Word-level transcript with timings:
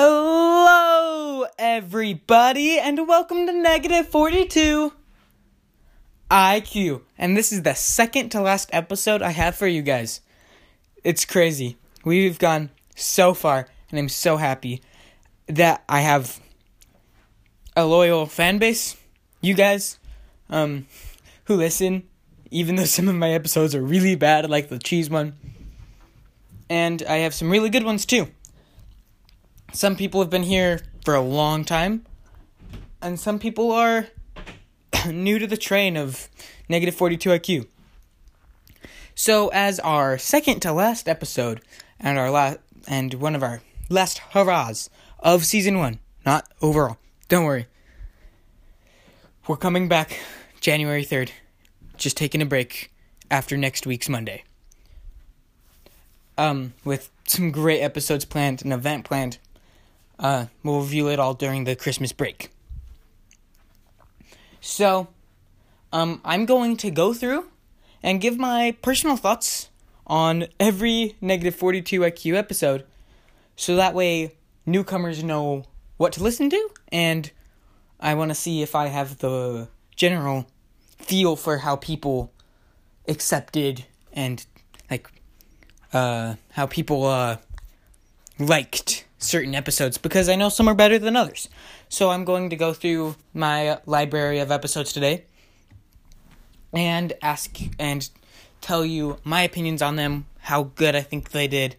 Hello, 0.00 1.44
everybody, 1.58 2.78
and 2.78 3.08
welcome 3.08 3.48
to 3.48 3.52
Negative 3.52 4.06
42 4.06 4.92
IQ. 6.30 7.00
And 7.18 7.36
this 7.36 7.50
is 7.50 7.62
the 7.62 7.74
second 7.74 8.28
to 8.28 8.40
last 8.40 8.70
episode 8.72 9.22
I 9.22 9.30
have 9.30 9.56
for 9.56 9.66
you 9.66 9.82
guys. 9.82 10.20
It's 11.02 11.24
crazy. 11.24 11.78
We've 12.04 12.38
gone 12.38 12.70
so 12.94 13.34
far, 13.34 13.66
and 13.90 13.98
I'm 13.98 14.08
so 14.08 14.36
happy 14.36 14.82
that 15.48 15.82
I 15.88 16.02
have 16.02 16.38
a 17.76 17.84
loyal 17.84 18.26
fan 18.26 18.58
base. 18.58 18.96
You 19.40 19.54
guys, 19.54 19.98
um, 20.48 20.86
who 21.46 21.56
listen, 21.56 22.04
even 22.52 22.76
though 22.76 22.84
some 22.84 23.08
of 23.08 23.16
my 23.16 23.32
episodes 23.32 23.74
are 23.74 23.82
really 23.82 24.14
bad, 24.14 24.48
like 24.48 24.68
the 24.68 24.78
cheese 24.78 25.10
one. 25.10 25.34
And 26.70 27.02
I 27.08 27.16
have 27.16 27.34
some 27.34 27.50
really 27.50 27.68
good 27.68 27.82
ones 27.82 28.06
too. 28.06 28.28
Some 29.72 29.96
people 29.96 30.20
have 30.20 30.30
been 30.30 30.44
here 30.44 30.80
for 31.04 31.14
a 31.14 31.20
long 31.20 31.64
time, 31.64 32.06
and 33.02 33.20
some 33.20 33.38
people 33.38 33.70
are 33.70 34.08
new 35.06 35.38
to 35.38 35.46
the 35.46 35.56
train 35.56 35.96
of 35.96 36.28
negative 36.68 36.94
42 36.94 37.28
IQ. 37.30 37.66
So, 39.14 39.48
as 39.48 39.78
our 39.80 40.16
second 40.16 40.60
to 40.60 40.72
last 40.72 41.08
episode 41.08 41.60
and 42.00 42.18
our 42.18 42.30
last 42.30 42.58
and 42.86 43.14
one 43.14 43.34
of 43.34 43.42
our 43.42 43.60
last 43.90 44.18
hurrahs 44.32 44.88
of 45.20 45.44
season 45.44 45.78
one, 45.78 45.98
not 46.24 46.48
overall, 46.62 46.96
don't 47.28 47.44
worry. 47.44 47.66
We're 49.46 49.56
coming 49.56 49.88
back 49.88 50.18
January 50.60 51.04
3rd, 51.04 51.30
just 51.96 52.16
taking 52.16 52.40
a 52.40 52.46
break 52.46 52.92
after 53.30 53.56
next 53.56 53.86
week's 53.86 54.08
Monday. 54.08 54.44
Um, 56.38 56.74
with 56.84 57.10
some 57.24 57.50
great 57.50 57.80
episodes 57.80 58.24
planned, 58.24 58.64
an 58.64 58.72
event 58.72 59.04
planned 59.04 59.38
uh, 60.18 60.46
we'll 60.62 60.80
review 60.80 61.08
it 61.08 61.18
all 61.18 61.34
during 61.34 61.64
the 61.64 61.76
Christmas 61.76 62.12
break. 62.12 62.50
So, 64.60 65.08
um, 65.92 66.20
I'm 66.24 66.46
going 66.46 66.76
to 66.78 66.90
go 66.90 67.14
through 67.14 67.46
and 68.02 68.20
give 68.20 68.38
my 68.38 68.76
personal 68.82 69.16
thoughts 69.16 69.68
on 70.06 70.46
every 70.58 71.16
negative 71.20 71.54
42 71.54 72.00
IQ 72.00 72.34
episode 72.34 72.84
so 73.56 73.76
that 73.76 73.94
way 73.94 74.32
newcomers 74.64 75.22
know 75.22 75.64
what 75.96 76.12
to 76.14 76.22
listen 76.22 76.48
to 76.48 76.68
and 76.90 77.30
I 78.00 78.14
want 78.14 78.30
to 78.30 78.34
see 78.34 78.62
if 78.62 78.74
I 78.74 78.86
have 78.86 79.18
the 79.18 79.68
general 79.96 80.46
feel 80.98 81.36
for 81.36 81.58
how 81.58 81.76
people 81.76 82.32
accepted 83.06 83.84
and 84.12 84.44
like 84.90 85.10
uh 85.92 86.34
how 86.52 86.66
people 86.66 87.04
uh 87.04 87.38
liked 88.38 89.04
certain 89.18 89.54
episodes 89.54 89.98
because 89.98 90.28
I 90.28 90.36
know 90.36 90.48
some 90.48 90.68
are 90.68 90.74
better 90.74 90.98
than 90.98 91.16
others. 91.16 91.48
So 91.88 92.10
I'm 92.10 92.24
going 92.24 92.50
to 92.50 92.56
go 92.56 92.72
through 92.72 93.16
my 93.34 93.78
library 93.86 94.38
of 94.38 94.50
episodes 94.50 94.92
today 94.92 95.24
and 96.72 97.12
ask 97.22 97.58
and 97.78 98.08
tell 98.60 98.84
you 98.84 99.18
my 99.24 99.42
opinions 99.42 99.82
on 99.82 99.96
them, 99.96 100.26
how 100.40 100.64
good 100.74 100.94
I 100.94 101.00
think 101.00 101.30
they 101.30 101.48
did, 101.48 101.76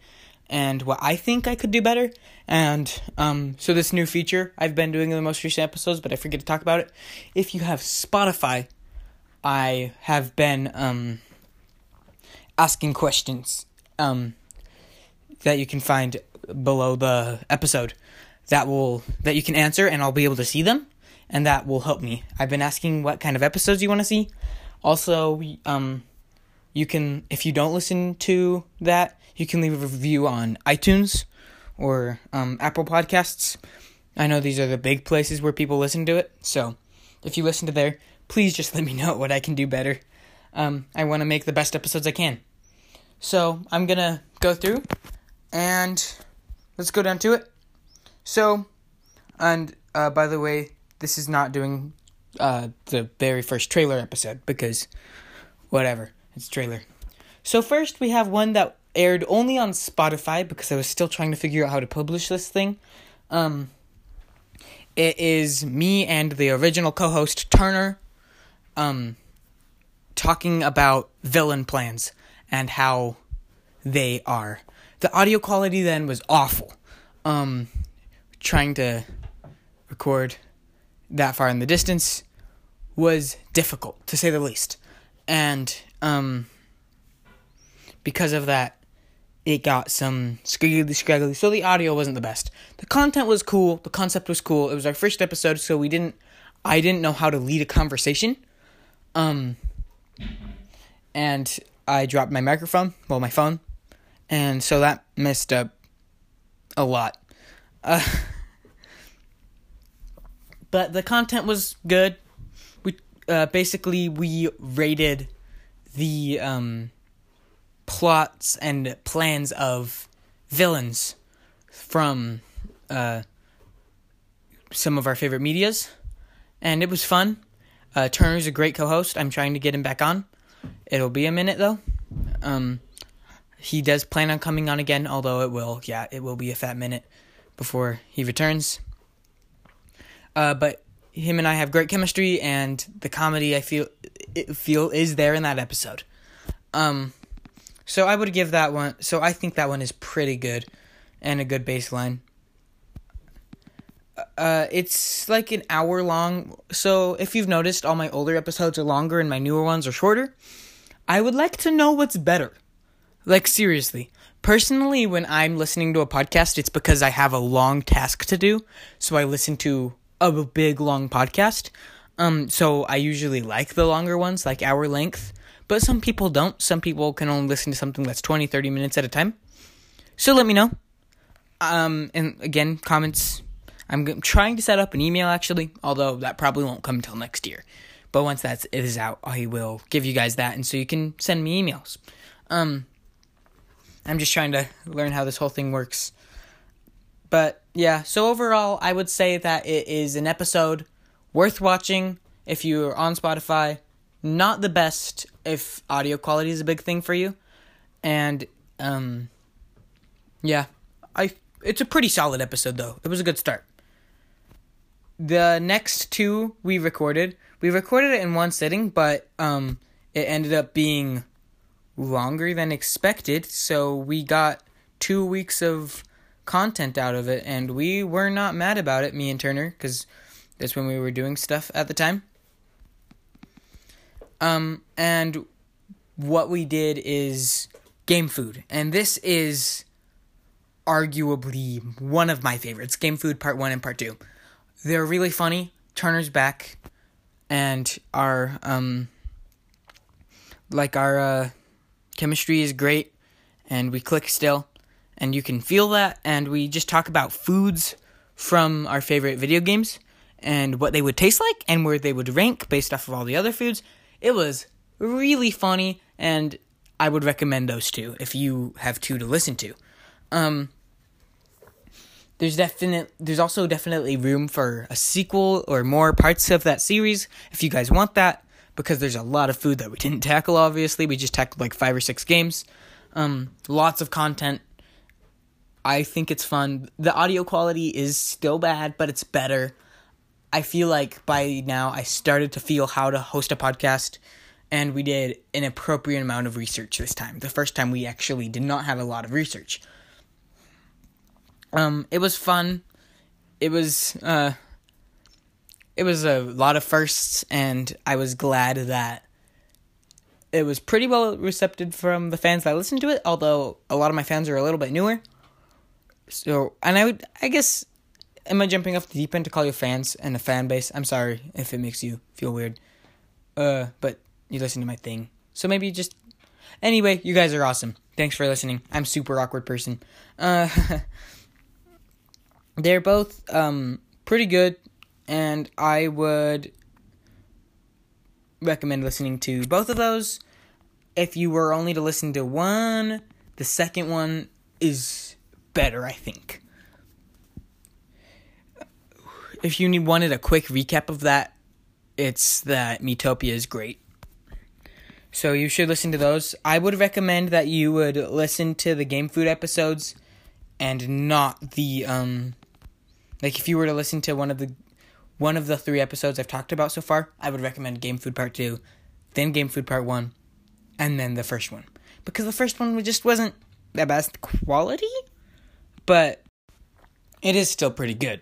and 0.50 0.82
what 0.82 1.00
I 1.02 1.16
think 1.16 1.48
I 1.48 1.56
could 1.56 1.72
do 1.72 1.82
better. 1.82 2.12
And 2.48 3.02
um, 3.18 3.56
so 3.60 3.74
this 3.74 3.94
new 3.94 4.06
feature 4.06 4.54
I've 4.58 4.76
been 4.76 4.92
doing 4.92 5.12
in 5.12 5.16
the 5.16 5.22
most 5.22 5.44
recent 5.44 5.64
episodes, 5.64 6.00
but 6.00 6.12
I 6.12 6.16
forget 6.16 6.40
to 6.40 6.46
talk 6.46 6.62
about 6.62 6.80
it. 6.80 6.92
If 7.36 7.54
you 7.54 7.62
have 7.62 7.80
Spotify, 7.80 8.68
I 9.44 9.94
have 10.02 10.36
been 10.36 10.72
um, 10.74 11.20
asking 12.58 12.94
questions 12.94 13.66
um, 14.00 14.34
that 15.44 15.60
you 15.60 15.66
can 15.66 15.80
find 15.80 16.18
below 16.64 16.96
the 16.96 17.40
episode 17.50 17.94
that 18.48 18.68
will 18.68 19.04
that 19.22 19.36
you 19.36 19.44
can 19.44 19.56
answer 19.56 19.88
and 19.88 20.02
I'll 20.02 20.12
be 20.12 20.24
able 20.24 20.36
to 20.38 20.46
see 20.46 20.62
them 20.62 20.88
and 21.30 21.46
that 21.46 21.68
will 21.68 21.82
help 21.82 22.02
me. 22.02 22.24
I've 22.38 22.50
been 22.50 22.62
asking 22.62 23.04
what 23.04 23.20
kind 23.20 23.36
of 23.36 23.44
episodes 23.44 23.82
you 23.82 23.90
want 23.90 24.02
to 24.02 24.06
see. 24.06 24.30
Also, 24.84 25.42
um 25.66 26.04
you 26.74 26.86
can 26.86 27.26
if 27.30 27.46
you 27.46 27.52
don't 27.52 27.74
listen 27.74 28.16
to 28.16 28.64
that, 28.82 29.20
you 29.36 29.46
can 29.46 29.62
leave 29.62 29.74
a 29.74 29.78
review 29.78 30.28
on 30.28 30.58
iTunes 30.66 31.26
or 31.80 32.20
um, 32.34 32.58
Apple 32.60 32.86
Podcasts. 32.86 33.58
I 34.16 34.28
know 34.28 34.40
these 34.40 34.60
are 34.60 34.68
the 34.68 34.78
big 34.78 35.06
places 35.06 35.42
where 35.42 35.54
people 35.54 35.80
listen 35.80 36.06
to 36.08 36.18
it. 36.18 36.32
So, 36.42 36.76
if 37.24 37.38
you 37.38 37.44
listen 37.44 37.66
to 37.68 37.72
there, 37.72 37.98
please 38.28 38.54
just 38.54 38.76
let 38.76 38.84
me 38.84 38.94
know 38.94 39.18
what 39.18 39.32
I 39.32 39.40
can 39.40 39.56
do 39.56 39.66
better. 39.66 40.00
Um, 40.54 40.86
I 40.94 41.06
want 41.06 41.22
to 41.22 41.26
make 41.26 41.46
the 41.46 41.54
best 41.54 41.76
episodes 41.76 42.06
I 42.06 42.12
can. 42.12 42.42
So, 43.20 43.62
I'm 43.72 43.86
going 43.86 43.98
to 43.98 44.22
go 44.42 44.54
through 44.54 44.84
and 45.52 46.16
let's 46.80 46.92
go 46.92 47.04
down 47.04 47.20
to 47.20 47.34
it. 47.34 47.52
So, 48.24 48.66
and 49.38 49.76
uh, 49.94 50.10
by 50.10 50.28
the 50.28 50.40
way, 50.40 50.70
this 51.00 51.18
is 51.18 51.28
not 51.28 51.52
doing 51.52 51.94
uh, 52.40 52.70
the 52.86 53.10
very 53.20 53.42
first 53.42 53.70
trailer 53.70 54.00
episode 54.00 54.40
because 54.46 54.88
whatever, 55.70 56.12
it's 56.36 56.48
trailer. 56.48 56.84
So 57.44 57.62
first 57.62 58.00
we 58.00 58.12
have 58.12 58.30
one 58.30 58.54
that 58.54 58.78
aired 58.96 59.26
only 59.28 59.58
on 59.58 59.72
Spotify 59.72 60.48
because 60.48 60.72
I 60.72 60.78
was 60.78 60.88
still 60.88 61.10
trying 61.10 61.32
to 61.32 61.38
figure 61.38 61.66
out 61.66 61.72
how 61.72 61.80
to 61.82 61.88
publish 61.88 62.30
this 62.30 62.48
thing. 62.48 62.80
Um, 63.30 63.72
it 64.96 65.20
is 65.20 65.66
me 65.66 66.06
and 66.06 66.32
the 66.34 66.50
original 66.50 66.92
co-host 66.92 67.52
Turner, 67.52 68.00
um, 68.78 69.18
talking 70.16 70.64
about 70.64 71.10
villain 71.24 71.66
plans 71.66 72.14
and 72.50 72.70
how 72.70 73.18
they 73.84 74.22
are 74.26 74.62
the 75.00 75.14
audio 75.14 75.40
quality 75.40 75.82
then 75.82 76.08
was 76.08 76.22
awful. 76.30 76.74
Um, 77.26 77.68
trying 78.40 78.74
to 78.76 79.04
record 79.90 80.36
that 81.10 81.36
far 81.36 81.50
in 81.50 81.60
the 81.60 81.66
distance 81.66 82.24
was 82.96 83.38
difficult 83.54 84.06
to 84.08 84.18
say 84.18 84.30
the 84.30 84.40
least, 84.40 84.78
and 85.28 85.82
um, 86.02 86.48
because 88.04 88.34
of 88.34 88.46
that, 88.46 88.78
it 89.46 89.64
got 89.64 89.92
some 89.92 90.40
squiggly 90.44 90.96
scraggly. 90.96 91.34
So 91.34 91.50
the 91.50 91.64
audio 91.64 91.94
wasn't 91.94 92.16
the 92.16 92.22
best. 92.22 92.52
The 92.78 92.86
content 92.86 93.28
was 93.28 93.44
cool. 93.44 93.78
The 93.84 93.90
concept 93.90 94.30
was 94.30 94.42
cool. 94.42 94.70
It 94.70 94.76
was 94.76 94.86
our 94.86 94.94
first 94.94 95.22
episode, 95.22 95.60
so 95.60 95.78
we 95.78 95.90
didn't. 95.90 96.16
I 96.64 96.82
didn't 96.82 97.02
know 97.02 97.14
how 97.14 97.30
to 97.30 97.38
lead 97.38 97.62
a 97.62 97.66
conversation. 97.66 98.36
Um, 99.16 99.56
and 101.14 101.60
I 101.88 102.06
dropped 102.06 102.32
my 102.32 102.42
microphone, 102.42 102.94
well, 103.08 103.20
my 103.20 103.30
phone, 103.30 103.60
and 104.30 104.64
so 104.64 104.80
that 104.80 105.04
messed 105.16 105.52
up 105.52 105.76
a 106.78 106.86
lot. 106.86 107.18
Uh, 107.84 108.02
but 110.72 110.94
the 110.94 111.04
content 111.04 111.46
was 111.46 111.76
good. 111.88 112.16
We 112.84 112.96
uh, 113.28 113.48
basically 113.48 114.10
we 114.10 114.50
rated 114.60 115.28
the 115.96 116.40
um, 116.40 116.92
plots 117.86 118.56
and 118.58 118.96
plans 119.04 119.52
of 119.52 120.08
villains 120.50 121.16
from 121.72 122.42
uh, 122.90 123.24
some 124.72 124.98
of 124.98 125.08
our 125.08 125.16
favorite 125.16 125.42
medias, 125.42 125.90
and 126.62 126.84
it 126.84 126.90
was 126.90 127.04
fun. 127.04 127.38
Uh, 127.96 128.08
Turner's 128.08 128.46
a 128.46 128.52
great 128.52 128.76
co-host. 128.76 129.18
I'm 129.18 129.32
trying 129.32 129.54
to 129.54 129.60
get 129.60 129.74
him 129.74 129.82
back 129.82 130.02
on. 130.02 130.26
It'll 130.86 131.10
be 131.10 131.26
a 131.26 131.32
minute 131.32 131.58
though. 131.58 131.80
Um, 132.42 132.80
he 133.60 133.82
does 133.82 134.06
plan 134.06 134.32
on 134.32 134.40
coming 134.40 134.70
on 134.70 134.80
again, 134.80 135.06
although 135.06 135.42
it 135.42 135.52
will, 135.52 135.82
yeah, 135.84 136.08
it 136.12 136.24
will 136.24 136.38
be 136.38 136.50
a 136.50 136.56
fat 136.56 136.78
minute 136.78 137.04
before 137.58 138.00
he 138.10 138.24
returns. 138.24 138.80
Uh, 140.36 140.54
but 140.54 140.82
him 141.12 141.40
and 141.40 141.48
I 141.48 141.56
have 141.56 141.70
great 141.70 141.90
chemistry, 141.90 142.40
and 142.40 142.84
the 143.02 143.10
comedy 143.10 143.56
I 143.56 143.62
feel 143.62 143.88
feel 144.54 144.90
is 144.92 145.18
there 145.18 145.34
in 145.34 145.44
that 145.44 145.60
episode. 145.60 146.04
Um, 146.74 147.14
so 147.86 148.08
I 148.08 148.16
would 148.16 148.32
give 148.32 148.52
that 148.52 148.72
one. 148.72 148.96
So 149.02 149.22
I 149.22 149.34
think 149.34 149.56
that 149.56 149.68
one 149.68 149.82
is 149.82 149.92
pretty 149.92 150.38
good, 150.38 150.66
and 151.22 151.42
a 151.42 151.46
good 151.46 151.66
baseline. 151.66 152.20
Uh, 154.38 154.68
it's 154.72 155.28
like 155.28 155.52
an 155.52 155.64
hour 155.70 156.02
long. 156.02 156.58
So 156.72 157.16
if 157.16 157.36
you've 157.36 157.48
noticed, 157.50 157.86
all 157.86 157.96
my 157.96 158.10
older 158.12 158.38
episodes 158.38 158.80
are 158.80 158.84
longer, 158.84 159.20
and 159.20 159.30
my 159.30 159.40
newer 159.40 159.64
ones 159.64 159.86
are 159.86 159.92
shorter. 159.92 160.34
I 161.10 161.20
would 161.20 161.36
like 161.36 161.58
to 161.58 161.72
know 161.72 161.92
what's 161.92 162.16
better. 162.16 162.54
Like, 163.30 163.46
seriously. 163.46 164.10
Personally, 164.42 165.06
when 165.06 165.28
I'm 165.28 165.56
listening 165.56 165.94
to 165.94 166.00
a 166.00 166.08
podcast, 166.08 166.58
it's 166.58 166.68
because 166.68 167.04
I 167.04 167.10
have 167.10 167.32
a 167.32 167.38
long 167.38 167.84
task 167.84 168.26
to 168.26 168.40
do. 168.40 168.66
So 168.98 169.18
I 169.18 169.24
listen 169.24 169.56
to 169.58 169.94
a 170.20 170.32
big, 170.32 170.82
long 170.82 171.10
podcast. 171.10 171.70
Um, 172.18 172.50
so 172.50 172.86
I 172.86 172.96
usually 172.96 173.44
like 173.44 173.76
the 173.76 173.86
longer 173.86 174.18
ones, 174.18 174.48
like 174.48 174.64
hour 174.64 174.88
length. 174.88 175.32
But 175.68 175.84
some 175.84 176.02
people 176.02 176.32
don't. 176.32 176.60
Some 176.60 176.82
people 176.82 177.14
can 177.14 177.30
only 177.30 177.48
listen 177.48 177.72
to 177.72 177.78
something 177.78 178.04
that's 178.04 178.20
20, 178.24 178.48
30 178.48 178.72
minutes 178.72 178.98
at 178.98 179.06
a 179.06 179.08
time. 179.08 179.36
So 180.18 180.34
let 180.34 180.48
me 180.48 180.56
know. 180.56 180.72
Um, 181.62 182.10
and 182.16 182.36
again, 182.42 182.80
comments. 182.80 183.44
I'm 183.88 184.22
trying 184.22 184.56
to 184.56 184.64
set 184.64 184.80
up 184.80 184.96
an 184.96 185.02
email 185.02 185.28
actually, 185.28 185.70
although 185.84 186.16
that 186.16 186.40
probably 186.40 186.64
won't 186.64 186.82
come 186.82 186.96
until 186.96 187.16
next 187.16 187.46
year. 187.46 187.64
But 188.12 188.24
once 188.24 188.42
that 188.42 188.66
is 188.72 188.98
out, 188.98 189.20
I 189.24 189.46
will 189.46 189.84
give 189.92 190.04
you 190.04 190.14
guys 190.14 190.38
that, 190.38 190.56
and 190.56 190.66
so 190.66 190.78
you 190.78 190.88
can 190.88 191.14
send 191.20 191.44
me 191.44 191.62
emails. 191.62 192.00
Um, 192.50 192.88
I'm 194.06 194.20
just 194.20 194.34
trying 194.34 194.52
to 194.54 194.68
learn 194.86 195.12
how 195.12 195.24
this 195.24 195.38
whole 195.38 195.50
thing 195.50 195.72
works. 195.72 196.12
But 197.30 197.62
yeah, 197.74 198.04
so 198.04 198.28
overall, 198.30 198.80
I 198.82 198.94
would 198.94 199.10
say 199.10 199.38
that 199.38 199.66
it 199.66 199.88
is 199.88 200.16
an 200.16 200.26
episode 200.26 200.86
worth 201.32 201.62
watching 201.62 202.20
if 202.46 202.66
you're 202.66 202.96
on 202.96 203.16
Spotify. 203.16 203.80
Not 204.22 204.62
the 204.62 204.70
best 204.70 205.28
if 205.46 205.84
audio 205.90 206.18
quality 206.18 206.50
is 206.50 206.60
a 206.60 206.66
big 206.66 206.82
thing 206.82 207.02
for 207.02 207.14
you. 207.14 207.36
And, 208.04 208.46
um, 208.80 209.30
yeah, 210.42 210.66
I 211.16 211.32
it's 211.64 211.82
a 211.82 211.86
pretty 211.86 212.08
solid 212.08 212.42
episode 212.42 212.78
though. 212.78 213.00
It 213.04 213.10
was 213.10 213.20
a 213.20 213.24
good 213.24 213.38
start. 213.38 213.66
The 215.20 215.60
next 215.60 216.12
two 216.12 216.56
we 216.64 216.80
recorded, 216.80 217.36
we 217.62 217.70
recorded 217.70 218.12
it 218.12 218.22
in 218.22 218.34
one 218.34 218.52
sitting, 218.52 218.90
but 218.90 219.28
um, 219.38 219.80
it 220.14 220.22
ended 220.22 220.54
up 220.54 220.74
being 220.74 221.26
longer 222.00 222.54
than 222.54 222.72
expected. 222.72 223.46
So 223.46 223.94
we 223.94 224.24
got 224.24 224.64
two 225.00 225.26
weeks 225.26 225.62
of 225.62 226.04
content 226.46 226.98
out 226.98 227.14
of 227.14 227.28
it, 227.28 227.44
and 227.46 227.72
we 227.72 228.04
were 228.04 228.30
not 228.30 228.56
mad 228.56 228.78
about 228.78 229.04
it, 229.04 229.14
me 229.14 229.30
and 229.30 229.40
Turner, 229.40 229.70
because 229.72 230.08
that's 230.58 230.76
when 230.76 230.88
we 230.88 230.98
were 230.98 231.12
doing 231.12 231.36
stuff 231.36 231.70
at 231.76 231.88
the 231.88 231.94
time. 231.94 232.24
Um, 234.42 234.82
and 234.98 235.46
what 236.16 236.50
we 236.50 236.66
did 236.66 236.98
is 236.98 237.68
game 238.06 238.30
food, 238.30 238.64
and 238.70 238.94
this 238.94 239.18
is 239.18 239.84
arguably 240.88 242.02
one 242.02 242.30
of 242.30 242.42
my 242.42 242.58
favorites. 242.58 242.96
Game 242.96 243.18
food 243.18 243.40
part 243.40 243.58
one 243.58 243.72
and 243.72 243.84
part 243.84 243.98
two. 243.98 244.18
They're 244.84 245.06
really 245.06 245.30
funny. 245.30 245.74
Turner's 245.94 246.30
back, 246.30 246.78
and 247.50 248.00
our 248.14 248.58
um, 248.64 249.10
like 250.72 250.96
our 250.96 251.20
uh, 251.20 251.50
chemistry 252.20 252.62
is 252.62 252.74
great, 252.74 253.14
and 253.70 253.92
we 253.92 254.02
click 254.02 254.28
still, 254.28 254.68
and 255.18 255.34
you 255.34 255.42
can 255.42 255.62
feel 255.62 255.90
that. 255.90 256.20
And 256.24 256.50
we 256.50 256.68
just 256.68 256.90
talk 256.90 257.08
about 257.08 257.32
foods 257.32 257.96
from 258.36 258.86
our 258.88 259.02
favorite 259.02 259.40
video 259.40 259.62
games 259.62 260.00
and 260.40 260.80
what 260.80 260.94
they 260.94 261.02
would 261.02 261.18
taste 261.18 261.40
like 261.40 261.64
and 261.68 261.84
where 261.84 261.98
they 261.98 262.14
would 262.14 262.30
rank 262.30 262.70
based 262.70 262.94
off 262.94 263.08
of 263.08 263.14
all 263.14 263.26
the 263.26 263.36
other 263.36 263.52
foods. 263.52 263.82
It 264.22 264.36
was 264.36 264.68
really 265.00 265.50
funny, 265.50 266.02
and 266.18 266.58
I 267.00 267.08
would 267.10 267.24
recommend 267.24 267.70
those 267.70 267.90
two 267.90 268.16
if 268.20 268.36
you 268.36 268.76
have 268.80 269.00
two 269.00 269.18
to 269.18 269.26
listen 269.26 269.56
to. 269.56 269.74
Um, 270.32 270.70
there's 272.38 272.58
definite 272.58 273.14
there's 273.20 273.40
also 273.40 273.66
definitely 273.66 274.18
room 274.18 274.48
for 274.48 274.88
a 274.90 274.96
sequel 274.96 275.64
or 275.68 275.84
more 275.84 276.14
parts 276.14 276.52
of 276.52 276.64
that 276.64 276.82
series 276.82 277.28
if 277.52 277.64
you 277.64 277.70
guys 277.70 277.92
want 277.92 278.14
that 278.16 278.44
because 278.80 279.00
there's 279.00 279.18
a 279.18 279.22
lot 279.22 279.50
of 279.50 279.58
food 279.58 279.80
that 279.80 279.92
we 279.92 279.98
didn't 279.98 280.22
tackle 280.22 280.56
obviously. 280.56 281.06
We 281.06 281.18
just 281.18 281.34
tackled 281.34 281.60
like 281.60 281.74
five 281.74 281.94
or 281.94 282.00
six 282.00 282.24
games. 282.24 282.64
Um, 283.12 283.52
lots 283.68 284.00
of 284.00 284.10
content. 284.10 284.62
I 285.84 286.04
think 286.04 286.32
it's 286.32 286.46
fun. 286.46 286.90
The 286.98 287.14
audio 287.14 287.44
quality 287.44 287.90
is 287.90 288.16
still 288.16 288.58
bad 288.58 288.96
but 288.98 289.10
it's 289.10 289.26
better. 289.26 289.76
I 290.54 290.62
feel 290.62 290.88
like 290.88 291.26
by 291.26 291.62
now 291.66 291.90
i 291.90 292.04
started 292.04 292.54
to 292.54 292.62
feel 292.62 292.88
how 292.88 293.12
to 293.12 293.20
host 293.20 293.52
a 293.52 293.58
podcast 293.58 294.18
and 294.72 294.94
we 294.94 295.04
did 295.04 295.40
an 295.54 295.66
appropriate 295.66 296.22
amount 296.22 296.48
of 296.48 296.56
research 296.56 297.00
this 297.00 297.14
time. 297.14 297.40
The 297.40 297.50
first 297.50 297.76
time 297.76 297.92
we 297.92 298.06
actually 298.06 298.48
did 298.48 298.64
not 298.64 298.86
have 298.86 298.98
a 298.98 299.04
lot 299.04 299.26
of 299.26 299.34
research. 299.34 299.82
Um, 301.74 302.08
it 302.12 302.20
was 302.20 302.38
fun. 302.38 302.84
It 303.60 303.72
was 303.72 304.16
uh, 304.24 304.54
it 306.00 306.04
was 306.04 306.24
a 306.24 306.40
lot 306.40 306.78
of 306.78 306.84
firsts, 306.86 307.44
and 307.52 307.94
I 308.08 308.16
was 308.16 308.34
glad 308.34 308.78
that 308.78 309.26
it 310.54 310.64
was 310.64 310.80
pretty 310.80 311.08
well 311.08 311.38
received 311.38 311.94
from 311.94 312.30
the 312.30 312.38
fans 312.38 312.64
that 312.64 312.78
listened 312.78 313.02
to 313.02 313.10
it. 313.10 313.22
Although 313.26 313.80
a 313.90 313.98
lot 313.98 314.10
of 314.10 314.16
my 314.16 314.24
fans 314.24 314.48
are 314.48 314.56
a 314.56 314.64
little 314.64 314.78
bit 314.78 314.94
newer. 314.94 315.22
So, 316.30 316.72
and 316.82 316.98
I 316.98 317.04
would, 317.04 317.26
I 317.42 317.50
guess, 317.50 317.84
am 318.46 318.62
I 318.62 318.68
jumping 318.68 318.96
off 318.96 319.08
the 319.08 319.20
deep 319.20 319.36
end 319.36 319.44
to 319.44 319.52
call 319.52 319.66
you 319.66 319.74
fans 319.74 320.16
and 320.16 320.38
a 320.38 320.40
fan 320.40 320.70
base? 320.70 320.90
I'm 320.96 321.04
sorry 321.04 321.42
if 321.54 321.74
it 321.74 321.80
makes 321.80 322.02
you 322.02 322.22
feel 322.34 322.54
weird. 322.54 322.80
Uh, 323.58 323.88
but 324.00 324.20
you 324.50 324.62
listen 324.62 324.82
to 324.82 324.88
my 324.88 324.96
thing, 324.96 325.30
so 325.52 325.68
maybe 325.68 325.92
just. 325.92 326.16
Anyway, 326.82 327.20
you 327.26 327.34
guys 327.34 327.54
are 327.54 327.66
awesome. 327.66 327.98
Thanks 328.16 328.38
for 328.38 328.48
listening. 328.48 328.82
I'm 328.90 329.04
super 329.04 329.38
awkward 329.38 329.66
person. 329.66 330.00
Uh. 330.38 330.70
they're 332.78 333.02
both 333.02 333.44
um, 333.54 334.00
pretty 334.24 334.46
good, 334.46 334.78
and 335.30 335.70
I 335.78 336.08
would 336.08 336.72
recommend 338.62 339.04
listening 339.04 339.38
to 339.42 339.66
both 339.68 339.88
of 339.90 339.96
those. 339.96 340.40
If 341.16 341.38
you 341.38 341.52
were 341.52 341.72
only 341.72 341.94
to 341.94 342.02
listen 342.02 342.34
to 342.34 342.44
one, 342.44 343.22
the 343.58 343.64
second 343.64 344.10
one 344.10 344.50
is 344.80 345.36
better, 345.74 346.04
I 346.06 346.14
think. 346.14 346.62
If 349.62 349.80
you 349.80 350.02
wanted 350.02 350.32
a 350.32 350.40
quick 350.40 350.66
recap 350.66 351.10
of 351.10 351.20
that, 351.22 351.54
it's 352.18 352.62
that 352.62 353.02
Miitopia 353.04 353.54
is 353.54 353.68
great. 353.68 354.02
So 355.32 355.54
you 355.54 355.70
should 355.70 355.90
listen 355.90 356.12
to 356.12 356.18
those. 356.18 356.56
I 356.66 356.80
would 356.80 356.96
recommend 356.96 357.50
that 357.50 357.68
you 357.68 357.94
would 357.94 358.16
listen 358.16 358.74
to 358.76 358.96
the 358.96 359.06
Game 359.06 359.30
Food 359.30 359.48
episodes 359.48 360.16
and 360.80 361.28
not 361.28 361.72
the 361.72 362.06
um 362.06 362.56
like 363.44 363.60
if 363.60 363.68
you 363.68 363.78
were 363.78 363.86
to 363.86 363.94
listen 363.94 364.22
to 364.22 364.34
one 364.34 364.50
of 364.50 364.58
the 364.58 364.74
one 365.40 365.58
of 365.58 365.66
the 365.66 365.78
three 365.78 366.00
episodes 366.00 366.38
I've 366.38 366.48
talked 366.48 366.72
about 366.72 366.92
so 366.92 367.02
far, 367.02 367.32
I 367.40 367.50
would 367.50 367.62
recommend 367.62 368.02
Game 368.02 368.20
Food 368.20 368.36
Part 368.36 368.54
2, 368.54 368.80
then 369.34 369.52
Game 369.52 369.70
Food 369.70 369.88
Part 369.88 370.06
1, 370.06 370.32
and 371.00 371.20
then 371.20 371.34
the 371.34 371.44
first 371.44 371.72
one. 371.72 371.86
Because 372.26 372.46
the 372.46 372.52
first 372.52 372.80
one 372.80 373.04
just 373.04 373.26
wasn't 373.26 373.56
the 373.94 374.06
best 374.06 374.40
quality, 374.42 375.08
but 376.06 376.44
it 377.42 377.56
is 377.56 377.72
still 377.72 377.90
pretty 377.90 378.14
good. 378.14 378.42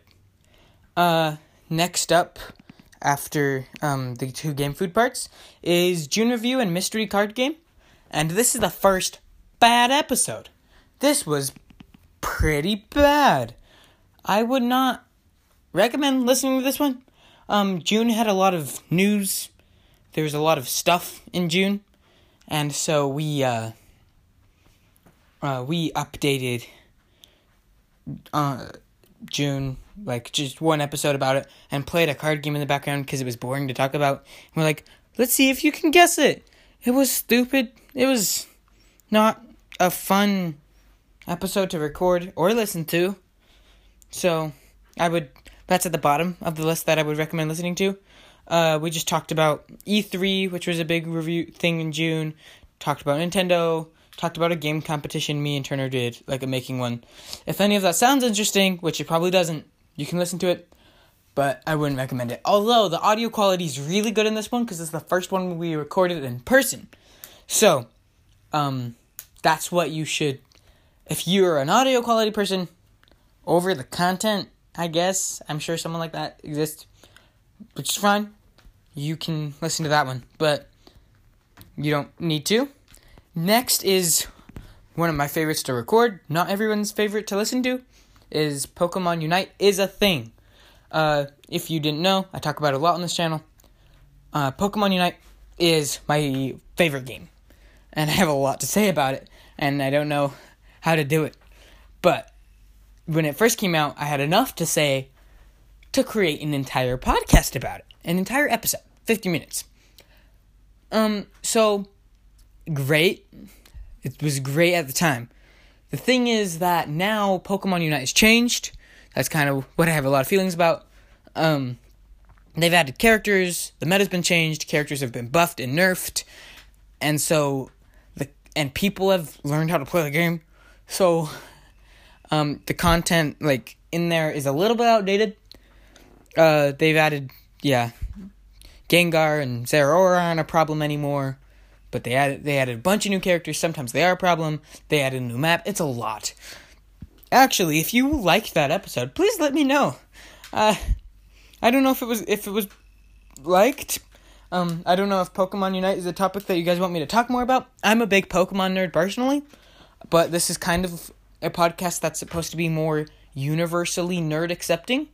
Uh 0.97 1.37
next 1.69 2.11
up 2.11 2.39
after 3.01 3.65
um, 3.81 4.15
the 4.15 4.31
two 4.31 4.53
game 4.53 4.73
food 4.73 4.93
parts 4.93 5.29
is 5.61 6.07
June 6.07 6.29
review 6.29 6.59
and 6.59 6.73
mystery 6.73 7.07
card 7.07 7.35
game. 7.35 7.55
And 8.09 8.31
this 8.31 8.55
is 8.55 8.61
the 8.61 8.69
first 8.69 9.19
bad 9.59 9.91
episode. 9.91 10.49
This 10.99 11.25
was 11.25 11.51
pretty 12.21 12.87
bad. 12.89 13.55
I 14.25 14.43
would 14.43 14.63
not 14.63 15.06
recommend 15.77 16.25
listening 16.25 16.59
to 16.59 16.65
this 16.65 16.79
one. 16.79 17.03
Um, 17.47 17.81
June 17.81 18.09
had 18.09 18.27
a 18.27 18.33
lot 18.33 18.53
of 18.53 18.81
news. 18.91 19.49
There 20.13 20.23
was 20.23 20.33
a 20.33 20.39
lot 20.39 20.57
of 20.57 20.67
stuff 20.67 21.21
in 21.31 21.47
June, 21.47 21.81
and 22.47 22.73
so 22.73 23.07
we 23.07 23.43
uh, 23.43 23.71
uh, 25.41 25.63
we 25.65 25.91
updated 25.91 26.65
uh, 28.33 28.69
June 29.25 29.77
like 30.03 30.31
just 30.31 30.61
one 30.61 30.81
episode 30.81 31.15
about 31.15 31.35
it 31.35 31.47
and 31.71 31.85
played 31.85 32.09
a 32.09 32.15
card 32.15 32.41
game 32.41 32.55
in 32.55 32.59
the 32.59 32.65
background 32.65 33.05
because 33.05 33.21
it 33.21 33.25
was 33.25 33.35
boring 33.35 33.67
to 33.67 33.73
talk 33.73 33.93
about. 33.93 34.17
And 34.17 34.55
we're 34.55 34.63
like, 34.63 34.85
let's 35.17 35.33
see 35.33 35.49
if 35.49 35.63
you 35.63 35.71
can 35.71 35.91
guess 35.91 36.17
it. 36.17 36.47
It 36.83 36.91
was 36.91 37.11
stupid. 37.11 37.71
It 37.93 38.05
was 38.05 38.47
not 39.09 39.43
a 39.79 39.89
fun 39.89 40.57
episode 41.27 41.69
to 41.71 41.79
record 41.79 42.33
or 42.35 42.53
listen 42.53 42.85
to. 42.85 43.15
So, 44.09 44.53
I 44.99 45.09
would. 45.09 45.29
That's 45.67 45.85
at 45.85 45.91
the 45.91 45.97
bottom 45.97 46.37
of 46.41 46.55
the 46.55 46.65
list 46.65 46.85
that 46.85 46.97
I 46.97 47.03
would 47.03 47.17
recommend 47.17 47.49
listening 47.49 47.75
to. 47.75 47.97
Uh, 48.47 48.79
we 48.81 48.89
just 48.89 49.07
talked 49.07 49.31
about 49.31 49.67
E3, 49.85 50.49
which 50.49 50.67
was 50.67 50.79
a 50.79 50.85
big 50.85 51.05
review 51.05 51.45
thing 51.45 51.81
in 51.81 51.91
June. 51.91 52.33
Talked 52.79 53.01
about 53.01 53.19
Nintendo. 53.19 53.87
Talked 54.15 54.37
about 54.37 54.51
a 54.51 54.55
game 54.55 54.81
competition 54.81 55.43
me 55.43 55.57
and 55.57 55.65
Turner 55.65 55.89
did, 55.89 56.17
like 56.25 56.41
a 56.41 56.47
making 56.47 56.79
one. 56.79 57.03
If 57.45 57.61
any 57.61 57.75
of 57.75 57.83
that 57.83 57.95
sounds 57.95 58.23
interesting, 58.23 58.77
which 58.77 58.99
it 58.99 59.05
probably 59.05 59.29
doesn't, 59.29 59.65
you 59.95 60.05
can 60.05 60.17
listen 60.17 60.39
to 60.39 60.47
it. 60.47 60.71
But 61.35 61.61
I 61.67 61.75
wouldn't 61.75 61.99
recommend 61.99 62.31
it. 62.31 62.41
Although 62.43 62.89
the 62.89 62.99
audio 62.99 63.29
quality 63.29 63.65
is 63.65 63.79
really 63.79 64.09
good 64.09 64.25
in 64.25 64.33
this 64.33 64.51
one 64.51 64.63
because 64.63 64.81
it's 64.81 64.89
the 64.89 64.99
first 64.99 65.31
one 65.31 65.59
we 65.59 65.75
recorded 65.75 66.23
in 66.23 66.39
person. 66.39 66.87
So, 67.45 67.87
um, 68.51 68.95
that's 69.43 69.71
what 69.71 69.91
you 69.91 70.03
should. 70.03 70.39
If 71.05 71.27
you're 71.27 71.59
an 71.59 71.69
audio 71.69 72.01
quality 72.01 72.31
person, 72.31 72.69
over 73.45 73.75
the 73.75 73.83
content, 73.83 74.49
I 74.77 74.87
guess. 74.87 75.41
I'm 75.49 75.59
sure 75.59 75.77
someone 75.77 75.99
like 75.99 76.11
that 76.13 76.39
exists, 76.43 76.85
which 77.73 77.89
is 77.89 77.95
fine. 77.95 78.33
You 78.93 79.17
can 79.17 79.53
listen 79.61 79.83
to 79.83 79.89
that 79.89 80.05
one, 80.05 80.23
but 80.37 80.69
you 81.75 81.91
don't 81.91 82.19
need 82.19 82.45
to. 82.47 82.69
Next 83.35 83.83
is 83.83 84.27
one 84.95 85.09
of 85.09 85.15
my 85.15 85.27
favorites 85.27 85.63
to 85.63 85.73
record. 85.73 86.19
Not 86.29 86.49
everyone's 86.49 86.91
favorite 86.91 87.27
to 87.27 87.35
listen 87.35 87.61
to 87.63 87.81
is 88.31 88.65
Pokemon 88.65 89.21
Unite 89.21 89.51
is 89.59 89.79
a 89.79 89.87
thing. 89.87 90.31
Uh, 90.91 91.25
if 91.49 91.69
you 91.69 91.79
didn't 91.79 92.01
know, 92.01 92.25
I 92.33 92.39
talk 92.39 92.59
about 92.59 92.73
it 92.73 92.77
a 92.77 92.79
lot 92.79 92.95
on 92.95 93.01
this 93.01 93.15
channel. 93.15 93.43
Uh, 94.33 94.51
Pokemon 94.51 94.93
Unite 94.93 95.15
is 95.57 95.99
my 96.07 96.55
favorite 96.75 97.05
game, 97.05 97.29
and 97.93 98.09
I 98.09 98.13
have 98.13 98.27
a 98.27 98.33
lot 98.33 98.59
to 98.61 98.67
say 98.67 98.89
about 98.89 99.13
it, 99.13 99.29
and 99.57 99.81
I 99.81 99.89
don't 99.89 100.09
know 100.09 100.33
how 100.81 100.95
to 100.95 101.03
do 101.03 101.23
it. 101.23 101.35
But 102.01 102.31
when 103.07 103.25
it 103.25 103.35
first 103.35 103.57
came 103.57 103.73
out, 103.73 103.95
I 103.97 104.05
had 104.05 104.19
enough 104.19 104.55
to 104.55 104.65
say 104.65 105.09
to 105.93 106.03
create 106.03 106.41
an 106.41 106.53
entire 106.53 106.97
podcast 106.97 107.55
about 107.55 107.79
it, 107.79 107.85
an 108.05 108.17
entire 108.17 108.47
episode, 108.47 108.81
50 109.05 109.29
minutes. 109.29 109.63
Um, 110.91 111.27
so 111.41 111.87
great. 112.73 113.25
It 114.03 114.21
was 114.21 114.39
great 114.39 114.73
at 114.73 114.87
the 114.87 114.93
time. 114.93 115.29
The 115.89 115.97
thing 115.97 116.27
is 116.27 116.59
that 116.59 116.89
now 116.89 117.39
Pokemon 117.39 117.81
Unite 117.81 118.01
has 118.01 118.13
changed. 118.13 118.71
That's 119.15 119.29
kind 119.29 119.49
of 119.49 119.65
what 119.75 119.87
I 119.87 119.91
have 119.91 120.05
a 120.05 120.09
lot 120.09 120.21
of 120.21 120.27
feelings 120.27 120.53
about. 120.53 120.85
Um, 121.35 121.77
they've 122.55 122.73
added 122.73 122.99
characters. 122.99 123.71
The 123.79 123.85
meta's 123.85 124.09
been 124.09 124.21
changed. 124.21 124.67
Characters 124.67 125.01
have 125.01 125.11
been 125.11 125.29
buffed 125.29 125.59
and 125.59 125.77
nerfed, 125.77 126.23
and 126.99 127.21
so 127.21 127.71
the 128.15 128.27
and 128.55 128.73
people 128.73 129.11
have 129.11 129.37
learned 129.43 129.71
how 129.71 129.77
to 129.77 129.85
play 129.85 130.03
the 130.03 130.11
game. 130.11 130.41
So, 130.87 131.29
um, 132.31 132.61
the 132.65 132.73
content 132.73 133.41
like 133.41 133.77
in 133.91 134.09
there 134.09 134.31
is 134.31 134.45
a 134.45 134.51
little 134.51 134.77
bit 134.77 134.87
outdated. 134.87 135.35
Uh, 136.35 136.71
they've 136.77 136.95
added 136.95 137.31
yeah, 137.61 137.91
Gengar 138.89 139.41
and 139.41 139.65
Zeraora 139.65 140.21
aren't 140.21 140.39
a 140.39 140.45
problem 140.45 140.81
anymore. 140.81 141.37
But 141.89 142.03
they 142.03 142.15
added 142.15 142.43
they 142.43 142.57
added 142.57 142.75
a 142.75 142.81
bunch 142.81 143.05
of 143.05 143.11
new 143.11 143.19
characters. 143.19 143.57
Sometimes 143.57 143.93
they 143.93 144.03
are 144.03 144.11
a 144.11 144.17
problem. 144.17 144.61
They 144.89 145.01
added 145.01 145.21
a 145.21 145.25
new 145.25 145.37
map. 145.37 145.63
It's 145.65 145.79
a 145.79 145.85
lot. 145.85 146.33
Actually, 147.31 147.79
if 147.79 147.93
you 147.93 148.11
liked 148.11 148.53
that 148.53 148.71
episode, 148.71 149.15
please 149.15 149.39
let 149.39 149.53
me 149.53 149.63
know. 149.63 149.95
Uh, 150.51 150.75
I 151.61 151.71
don't 151.71 151.83
know 151.83 151.91
if 151.91 152.01
it 152.01 152.05
was 152.05 152.21
if 152.27 152.45
it 152.45 152.51
was 152.51 152.67
liked. 153.43 153.99
Um, 154.51 154.83
I 154.85 154.95
don't 154.95 155.09
know 155.09 155.21
if 155.21 155.33
Pokemon 155.33 155.75
Unite 155.75 155.97
is 155.97 156.05
a 156.05 156.13
topic 156.13 156.45
that 156.45 156.57
you 156.57 156.63
guys 156.63 156.79
want 156.79 156.93
me 156.93 156.99
to 156.99 157.05
talk 157.05 157.29
more 157.29 157.41
about. 157.41 157.67
I'm 157.83 158.01
a 158.01 158.07
big 158.07 158.29
Pokemon 158.29 158.73
nerd 158.73 158.93
personally, 158.93 159.43
but 160.09 160.31
this 160.31 160.49
is 160.49 160.57
kind 160.57 160.85
of 160.85 161.11
a 161.41 161.49
podcast 161.49 161.99
that's 161.99 162.19
supposed 162.19 162.51
to 162.51 162.57
be 162.57 162.69
more 162.69 163.05
universally 163.33 164.17
nerd 164.17 164.51
accepting 164.51 165.07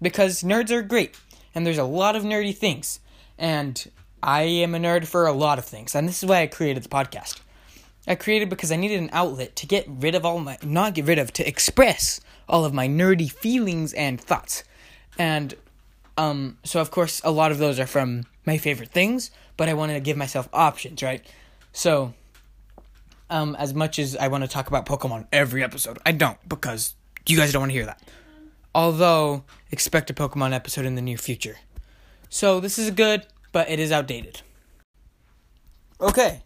because 0.00 0.42
nerds 0.42 0.70
are 0.70 0.82
great 0.82 1.18
and 1.54 1.66
there's 1.66 1.78
a 1.78 1.84
lot 1.84 2.16
of 2.16 2.22
nerdy 2.22 2.56
things. 2.56 3.00
And 3.38 3.90
I 4.22 4.42
am 4.42 4.74
a 4.74 4.78
nerd 4.78 5.06
for 5.06 5.26
a 5.26 5.32
lot 5.32 5.58
of 5.58 5.64
things, 5.64 5.94
and 5.94 6.08
this 6.08 6.22
is 6.22 6.28
why 6.28 6.42
I 6.42 6.46
created 6.46 6.82
the 6.84 6.88
podcast. 6.88 7.40
I 8.06 8.14
created 8.14 8.48
because 8.48 8.72
I 8.72 8.76
needed 8.76 9.00
an 9.00 9.10
outlet 9.12 9.56
to 9.56 9.66
get 9.66 9.86
rid 9.88 10.14
of 10.14 10.24
all 10.24 10.38
my 10.40 10.58
not 10.62 10.94
get 10.94 11.06
rid 11.06 11.18
of 11.18 11.32
to 11.34 11.46
express 11.46 12.20
all 12.48 12.64
of 12.64 12.74
my 12.74 12.88
nerdy 12.88 13.30
feelings 13.30 13.92
and 13.92 14.20
thoughts. 14.20 14.64
And 15.18 15.54
um 16.18 16.58
so 16.64 16.80
of 16.80 16.90
course 16.90 17.20
a 17.24 17.30
lot 17.30 17.52
of 17.52 17.58
those 17.58 17.78
are 17.78 17.86
from 17.86 18.24
my 18.44 18.58
favorite 18.58 18.90
things, 18.90 19.30
but 19.56 19.68
I 19.68 19.74
wanted 19.74 19.94
to 19.94 20.00
give 20.00 20.16
myself 20.16 20.48
options, 20.52 21.02
right? 21.02 21.24
So 21.72 22.14
um 23.30 23.56
as 23.58 23.74
much 23.74 23.98
as 23.98 24.16
I 24.16 24.28
want 24.28 24.44
to 24.44 24.48
talk 24.48 24.68
about 24.68 24.86
Pokemon 24.86 25.26
every 25.32 25.62
episode, 25.62 25.98
I 26.04 26.12
don't 26.12 26.38
because 26.48 26.94
you 27.26 27.36
guys 27.36 27.52
don't 27.52 27.62
want 27.62 27.70
to 27.70 27.74
hear 27.74 27.86
that. 27.86 28.02
Although 28.74 29.44
expect 29.70 30.10
a 30.10 30.14
Pokemon 30.14 30.52
episode 30.52 30.86
in 30.86 30.94
the 30.94 31.02
near 31.02 31.18
future. 31.18 31.56
So 32.28 32.60
this 32.60 32.78
is 32.78 32.90
good 32.90 33.26
but 33.52 33.70
it 33.70 33.78
is 33.78 33.92
outdated. 33.92 34.40
Okay, 36.00 36.42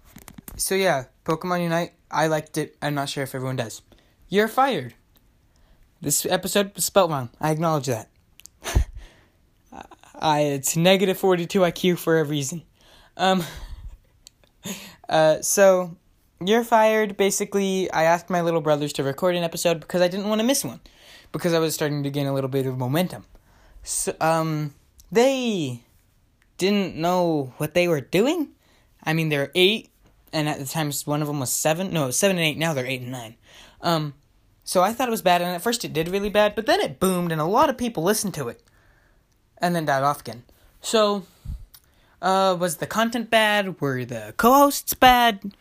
so 0.56 0.74
yeah, 0.74 1.04
Pokemon 1.24 1.62
Unite, 1.62 1.92
I 2.10 2.26
liked 2.26 2.58
it. 2.58 2.76
I'm 2.82 2.94
not 2.94 3.08
sure 3.08 3.22
if 3.22 3.34
everyone 3.34 3.56
does. 3.56 3.80
You're 4.28 4.48
fired. 4.48 4.94
This 6.02 6.26
episode 6.26 6.74
was 6.74 6.84
spelled 6.84 7.10
wrong. 7.10 7.30
I 7.40 7.52
acknowledge 7.52 7.86
that. 7.86 8.10
I 10.14 10.40
it's 10.40 10.76
negative 10.76 11.16
42 11.16 11.60
IQ 11.60 11.98
for 11.98 12.20
a 12.20 12.24
reason. 12.24 12.62
Um. 13.16 13.42
Uh. 15.08 15.40
So, 15.40 15.96
you're 16.44 16.64
fired. 16.64 17.16
Basically, 17.16 17.90
I 17.90 18.04
asked 18.04 18.30
my 18.30 18.40
little 18.40 18.60
brothers 18.60 18.92
to 18.94 19.02
record 19.02 19.36
an 19.36 19.42
episode 19.42 19.80
because 19.80 20.02
I 20.02 20.08
didn't 20.08 20.28
want 20.28 20.40
to 20.40 20.46
miss 20.46 20.64
one, 20.64 20.80
because 21.32 21.54
I 21.54 21.58
was 21.58 21.74
starting 21.74 22.02
to 22.02 22.10
gain 22.10 22.26
a 22.26 22.34
little 22.34 22.50
bit 22.50 22.66
of 22.66 22.76
momentum. 22.78 23.24
So, 23.82 24.14
um, 24.20 24.74
they 25.10 25.82
didn't 26.58 26.96
know 26.96 27.54
what 27.58 27.74
they 27.74 27.88
were 27.88 28.00
doing. 28.00 28.48
I 29.04 29.12
mean, 29.12 29.28
they're 29.28 29.52
eight, 29.54 29.90
and 30.32 30.48
at 30.48 30.58
the 30.58 30.66
time, 30.66 30.90
one 31.04 31.22
of 31.22 31.28
them 31.28 31.40
was 31.40 31.52
seven. 31.52 31.92
No, 31.92 32.10
seven 32.10 32.36
and 32.36 32.44
eight. 32.44 32.58
Now 32.58 32.74
they're 32.74 32.86
eight 32.86 33.02
and 33.02 33.12
nine. 33.12 33.36
Um, 33.80 34.14
so 34.64 34.82
I 34.82 34.92
thought 34.92 35.08
it 35.08 35.12
was 35.12 35.22
bad, 35.22 35.42
and 35.42 35.50
at 35.50 35.62
first 35.62 35.84
it 35.84 35.92
did 35.92 36.08
really 36.08 36.30
bad, 36.30 36.54
but 36.56 36.66
then 36.66 36.80
it 36.80 36.98
boomed, 36.98 37.30
and 37.30 37.40
a 37.40 37.44
lot 37.44 37.70
of 37.70 37.78
people 37.78 38.02
listened 38.02 38.34
to 38.34 38.48
it, 38.48 38.60
and 39.58 39.76
then 39.76 39.84
died 39.84 40.02
off 40.02 40.20
again. 40.20 40.42
So, 40.80 41.24
uh, 42.20 42.56
was 42.58 42.78
the 42.78 42.86
content 42.86 43.30
bad? 43.30 43.80
Were 43.80 44.04
the 44.04 44.34
co-hosts 44.36 44.94
bad? 44.94 45.52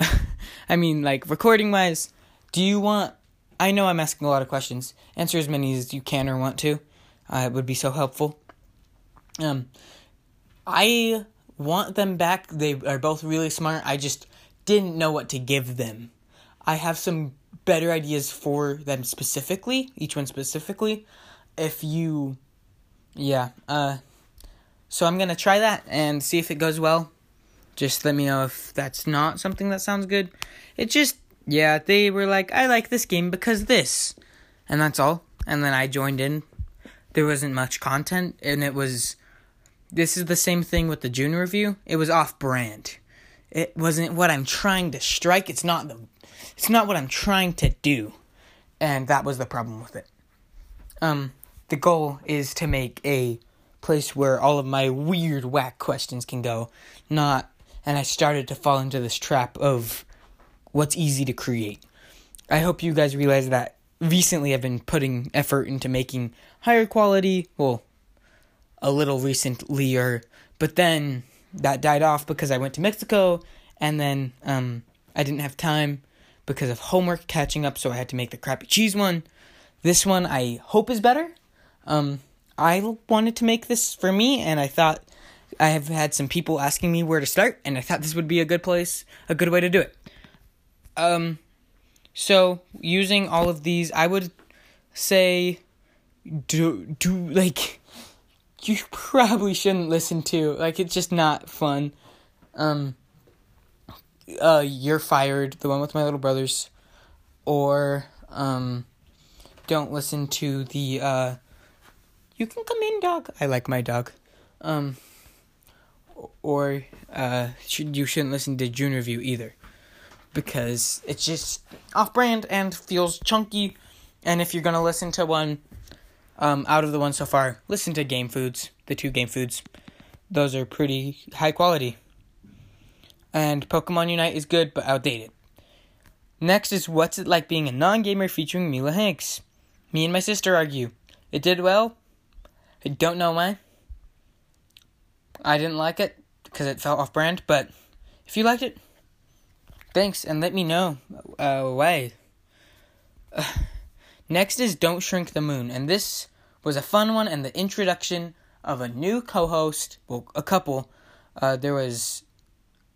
I 0.68 0.76
mean, 0.76 1.02
like 1.02 1.28
recording 1.28 1.70
wise, 1.70 2.12
do 2.52 2.62
you 2.62 2.80
want? 2.80 3.14
I 3.60 3.72
know 3.72 3.86
I'm 3.86 4.00
asking 4.00 4.26
a 4.26 4.30
lot 4.30 4.42
of 4.42 4.48
questions. 4.48 4.94
Answer 5.16 5.38
as 5.38 5.48
many 5.48 5.74
as 5.74 5.92
you 5.92 6.00
can 6.00 6.28
or 6.28 6.38
want 6.38 6.58
to. 6.60 6.80
Uh, 7.28 7.44
it 7.46 7.52
would 7.52 7.66
be 7.66 7.74
so 7.74 7.90
helpful. 7.90 8.38
Um, 9.40 9.68
I 10.66 11.24
want 11.56 11.94
them 11.94 12.16
back. 12.16 12.46
They 12.48 12.74
are 12.74 12.98
both 12.98 13.24
really 13.24 13.50
smart. 13.50 13.82
I 13.84 13.96
just 13.96 14.26
didn't 14.64 14.96
know 14.96 15.10
what 15.10 15.28
to 15.30 15.38
give 15.38 15.76
them. 15.76 16.10
I 16.64 16.74
have 16.74 16.98
some 16.98 17.32
better 17.64 17.90
ideas 17.90 18.30
for 18.30 18.74
them 18.74 19.04
specifically, 19.04 19.90
each 19.96 20.16
one 20.16 20.26
specifically. 20.26 21.06
If 21.56 21.82
you 21.82 22.36
yeah, 23.14 23.50
uh 23.68 23.98
so 24.88 25.06
I'm 25.06 25.18
to 25.18 25.34
try 25.34 25.58
that 25.58 25.82
and 25.88 26.22
see 26.22 26.38
if 26.38 26.50
it 26.50 26.56
goes 26.56 26.80
well. 26.80 27.10
Just 27.78 28.04
let 28.04 28.16
me 28.16 28.26
know 28.26 28.42
if 28.42 28.74
that's 28.74 29.06
not 29.06 29.38
something 29.38 29.70
that 29.70 29.80
sounds 29.80 30.06
good. 30.06 30.30
It 30.76 30.90
just 30.90 31.16
yeah, 31.46 31.78
they 31.78 32.10
were 32.10 32.26
like, 32.26 32.52
"I 32.52 32.66
like 32.66 32.88
this 32.88 33.06
game 33.06 33.30
because 33.30 33.66
this." 33.66 34.16
And 34.68 34.80
that's 34.80 34.98
all. 34.98 35.22
And 35.46 35.62
then 35.62 35.72
I 35.72 35.86
joined 35.86 36.20
in. 36.20 36.42
There 37.12 37.24
wasn't 37.24 37.54
much 37.54 37.78
content 37.78 38.36
and 38.42 38.64
it 38.64 38.74
was 38.74 39.14
this 39.92 40.16
is 40.16 40.24
the 40.24 40.34
same 40.34 40.64
thing 40.64 40.88
with 40.88 41.02
the 41.02 41.08
June 41.08 41.36
review. 41.36 41.76
It 41.86 41.96
was 41.96 42.10
off 42.10 42.36
brand. 42.40 42.98
It 43.48 43.76
wasn't 43.76 44.14
what 44.14 44.30
I'm 44.30 44.44
trying 44.44 44.90
to 44.90 45.00
strike. 45.00 45.48
It's 45.48 45.62
not 45.62 45.86
the 45.86 46.00
it's 46.56 46.68
not 46.68 46.88
what 46.88 46.96
I'm 46.96 47.06
trying 47.06 47.52
to 47.54 47.76
do. 47.80 48.12
And 48.80 49.06
that 49.06 49.24
was 49.24 49.38
the 49.38 49.46
problem 49.46 49.80
with 49.80 49.94
it. 49.94 50.08
Um 51.00 51.32
the 51.68 51.76
goal 51.76 52.18
is 52.24 52.54
to 52.54 52.66
make 52.66 53.00
a 53.04 53.38
place 53.80 54.16
where 54.16 54.40
all 54.40 54.58
of 54.58 54.66
my 54.66 54.90
weird 54.90 55.44
whack 55.44 55.78
questions 55.78 56.24
can 56.24 56.42
go, 56.42 56.70
not 57.08 57.52
and 57.88 57.96
I 57.96 58.02
started 58.02 58.48
to 58.48 58.54
fall 58.54 58.80
into 58.80 59.00
this 59.00 59.16
trap 59.16 59.56
of 59.56 60.04
what's 60.72 60.94
easy 60.94 61.24
to 61.24 61.32
create. 61.32 61.80
I 62.50 62.58
hope 62.58 62.82
you 62.82 62.92
guys 62.92 63.16
realize 63.16 63.48
that 63.48 63.76
recently 63.98 64.52
I've 64.52 64.60
been 64.60 64.80
putting 64.80 65.30
effort 65.32 65.68
into 65.68 65.88
making 65.88 66.34
higher 66.60 66.84
quality, 66.84 67.48
well, 67.56 67.82
a 68.82 68.92
little 68.92 69.20
recently 69.20 69.96
or 69.96 70.20
but 70.58 70.76
then 70.76 71.22
that 71.54 71.80
died 71.80 72.02
off 72.02 72.26
because 72.26 72.50
I 72.50 72.58
went 72.58 72.74
to 72.74 72.82
Mexico 72.82 73.40
and 73.80 73.98
then 73.98 74.34
um, 74.44 74.82
I 75.16 75.22
didn't 75.22 75.40
have 75.40 75.56
time 75.56 76.02
because 76.44 76.68
of 76.68 76.78
homework 76.78 77.26
catching 77.26 77.64
up 77.64 77.78
so 77.78 77.90
I 77.90 77.96
had 77.96 78.10
to 78.10 78.16
make 78.16 78.32
the 78.32 78.36
crappy 78.36 78.66
cheese 78.66 78.94
one. 78.94 79.22
This 79.80 80.04
one 80.04 80.26
I 80.26 80.60
hope 80.62 80.90
is 80.90 81.00
better. 81.00 81.30
Um, 81.86 82.20
I 82.58 82.98
wanted 83.08 83.34
to 83.36 83.46
make 83.46 83.66
this 83.66 83.94
for 83.94 84.12
me 84.12 84.40
and 84.42 84.60
I 84.60 84.66
thought 84.66 85.02
I 85.60 85.68
have 85.68 85.88
had 85.88 86.14
some 86.14 86.28
people 86.28 86.60
asking 86.60 86.92
me 86.92 87.02
where 87.02 87.20
to 87.20 87.26
start 87.26 87.60
and 87.64 87.76
I 87.76 87.80
thought 87.80 88.02
this 88.02 88.14
would 88.14 88.28
be 88.28 88.40
a 88.40 88.44
good 88.44 88.62
place, 88.62 89.04
a 89.28 89.34
good 89.34 89.48
way 89.48 89.60
to 89.60 89.68
do 89.68 89.80
it. 89.80 89.96
Um 90.96 91.38
so 92.14 92.60
using 92.80 93.28
all 93.28 93.48
of 93.48 93.62
these 93.62 93.90
I 93.92 94.06
would 94.06 94.30
say 94.94 95.60
do 96.46 96.96
do 96.98 97.30
like 97.30 97.80
you 98.62 98.76
probably 98.90 99.54
shouldn't 99.54 99.88
listen 99.88 100.22
to. 100.24 100.52
Like 100.54 100.78
it's 100.80 100.94
just 100.94 101.12
not 101.12 101.48
fun. 101.50 101.92
Um 102.54 102.96
uh 104.40 104.62
You're 104.64 104.98
Fired, 104.98 105.54
the 105.60 105.68
one 105.68 105.80
with 105.80 105.94
my 105.94 106.04
little 106.04 106.18
brothers 106.18 106.70
or 107.44 108.06
um 108.30 108.84
don't 109.66 109.92
listen 109.92 110.26
to 110.28 110.64
the 110.64 111.00
uh 111.00 111.34
You 112.36 112.46
Can 112.46 112.64
Come 112.64 112.82
In 112.82 113.00
Dog. 113.00 113.30
I 113.40 113.46
like 113.46 113.68
my 113.68 113.80
dog. 113.80 114.12
Um 114.60 114.96
or 116.42 116.84
uh 117.12 117.48
you 117.76 118.04
shouldn't 118.04 118.32
listen 118.32 118.56
to 118.58 118.68
June 118.68 118.92
Review 118.92 119.20
either 119.20 119.54
because 120.34 121.02
it's 121.06 121.24
just 121.24 121.62
off 121.94 122.12
brand 122.12 122.46
and 122.50 122.74
feels 122.74 123.18
chunky 123.20 123.76
and 124.22 124.40
if 124.40 124.52
you're 124.52 124.62
to 124.62 124.80
listen 124.80 125.12
to 125.12 125.24
one 125.26 125.58
um, 126.38 126.64
out 126.68 126.84
of 126.84 126.92
the 126.92 126.98
ones 126.98 127.16
so 127.16 127.26
far, 127.26 127.62
listen 127.68 127.94
to 127.94 128.04
Game 128.04 128.28
Foods, 128.28 128.70
the 128.86 128.94
two 128.94 129.10
Game 129.10 129.28
Foods. 129.28 129.62
Those 130.30 130.54
are 130.54 130.64
pretty 130.64 131.18
high 131.34 131.52
quality. 131.52 131.96
And 133.32 133.68
Pokemon 133.68 134.10
Unite 134.10 134.34
is 134.34 134.44
good 134.44 134.72
but 134.74 134.84
outdated. 134.84 135.30
Next 136.40 136.72
is 136.72 136.88
What's 136.88 137.18
It 137.18 137.26
Like 137.26 137.48
Being 137.48 137.68
a 137.68 137.72
Non 137.72 138.02
Gamer 138.02 138.28
featuring 138.28 138.70
Mila 138.70 138.92
Hanks. 138.92 139.40
Me 139.92 140.04
and 140.04 140.12
my 140.12 140.20
sister 140.20 140.54
argue. 140.54 140.90
It 141.32 141.42
did 141.42 141.60
well. 141.60 141.96
I 142.84 142.90
don't 142.90 143.18
know 143.18 143.32
why. 143.32 143.58
I 145.44 145.58
didn't 145.58 145.76
like 145.76 146.00
it 146.00 146.16
because 146.44 146.66
it 146.66 146.80
felt 146.80 147.00
off 147.00 147.12
brand, 147.12 147.42
but 147.46 147.70
if 148.26 148.36
you 148.36 148.44
liked 148.44 148.62
it, 148.62 148.78
thanks 149.94 150.24
and 150.24 150.40
let 150.40 150.54
me 150.54 150.64
know 150.64 150.98
uh, 151.38 151.64
why. 151.64 152.12
Uh, 153.32 153.44
Next 154.28 154.60
is 154.60 154.74
Don't 154.74 155.00
Shrink 155.00 155.30
the 155.32 155.40
Moon, 155.40 155.70
and 155.70 155.88
this 155.88 156.28
was 156.62 156.76
a 156.76 156.82
fun 156.82 157.14
one 157.14 157.26
and 157.26 157.42
the 157.42 157.58
introduction 157.58 158.34
of 158.62 158.82
a 158.82 158.88
new 158.88 159.22
co-host, 159.22 159.96
well, 160.06 160.26
a 160.34 160.42
couple. 160.42 160.90
Uh, 161.40 161.56
there 161.56 161.72
was 161.72 162.24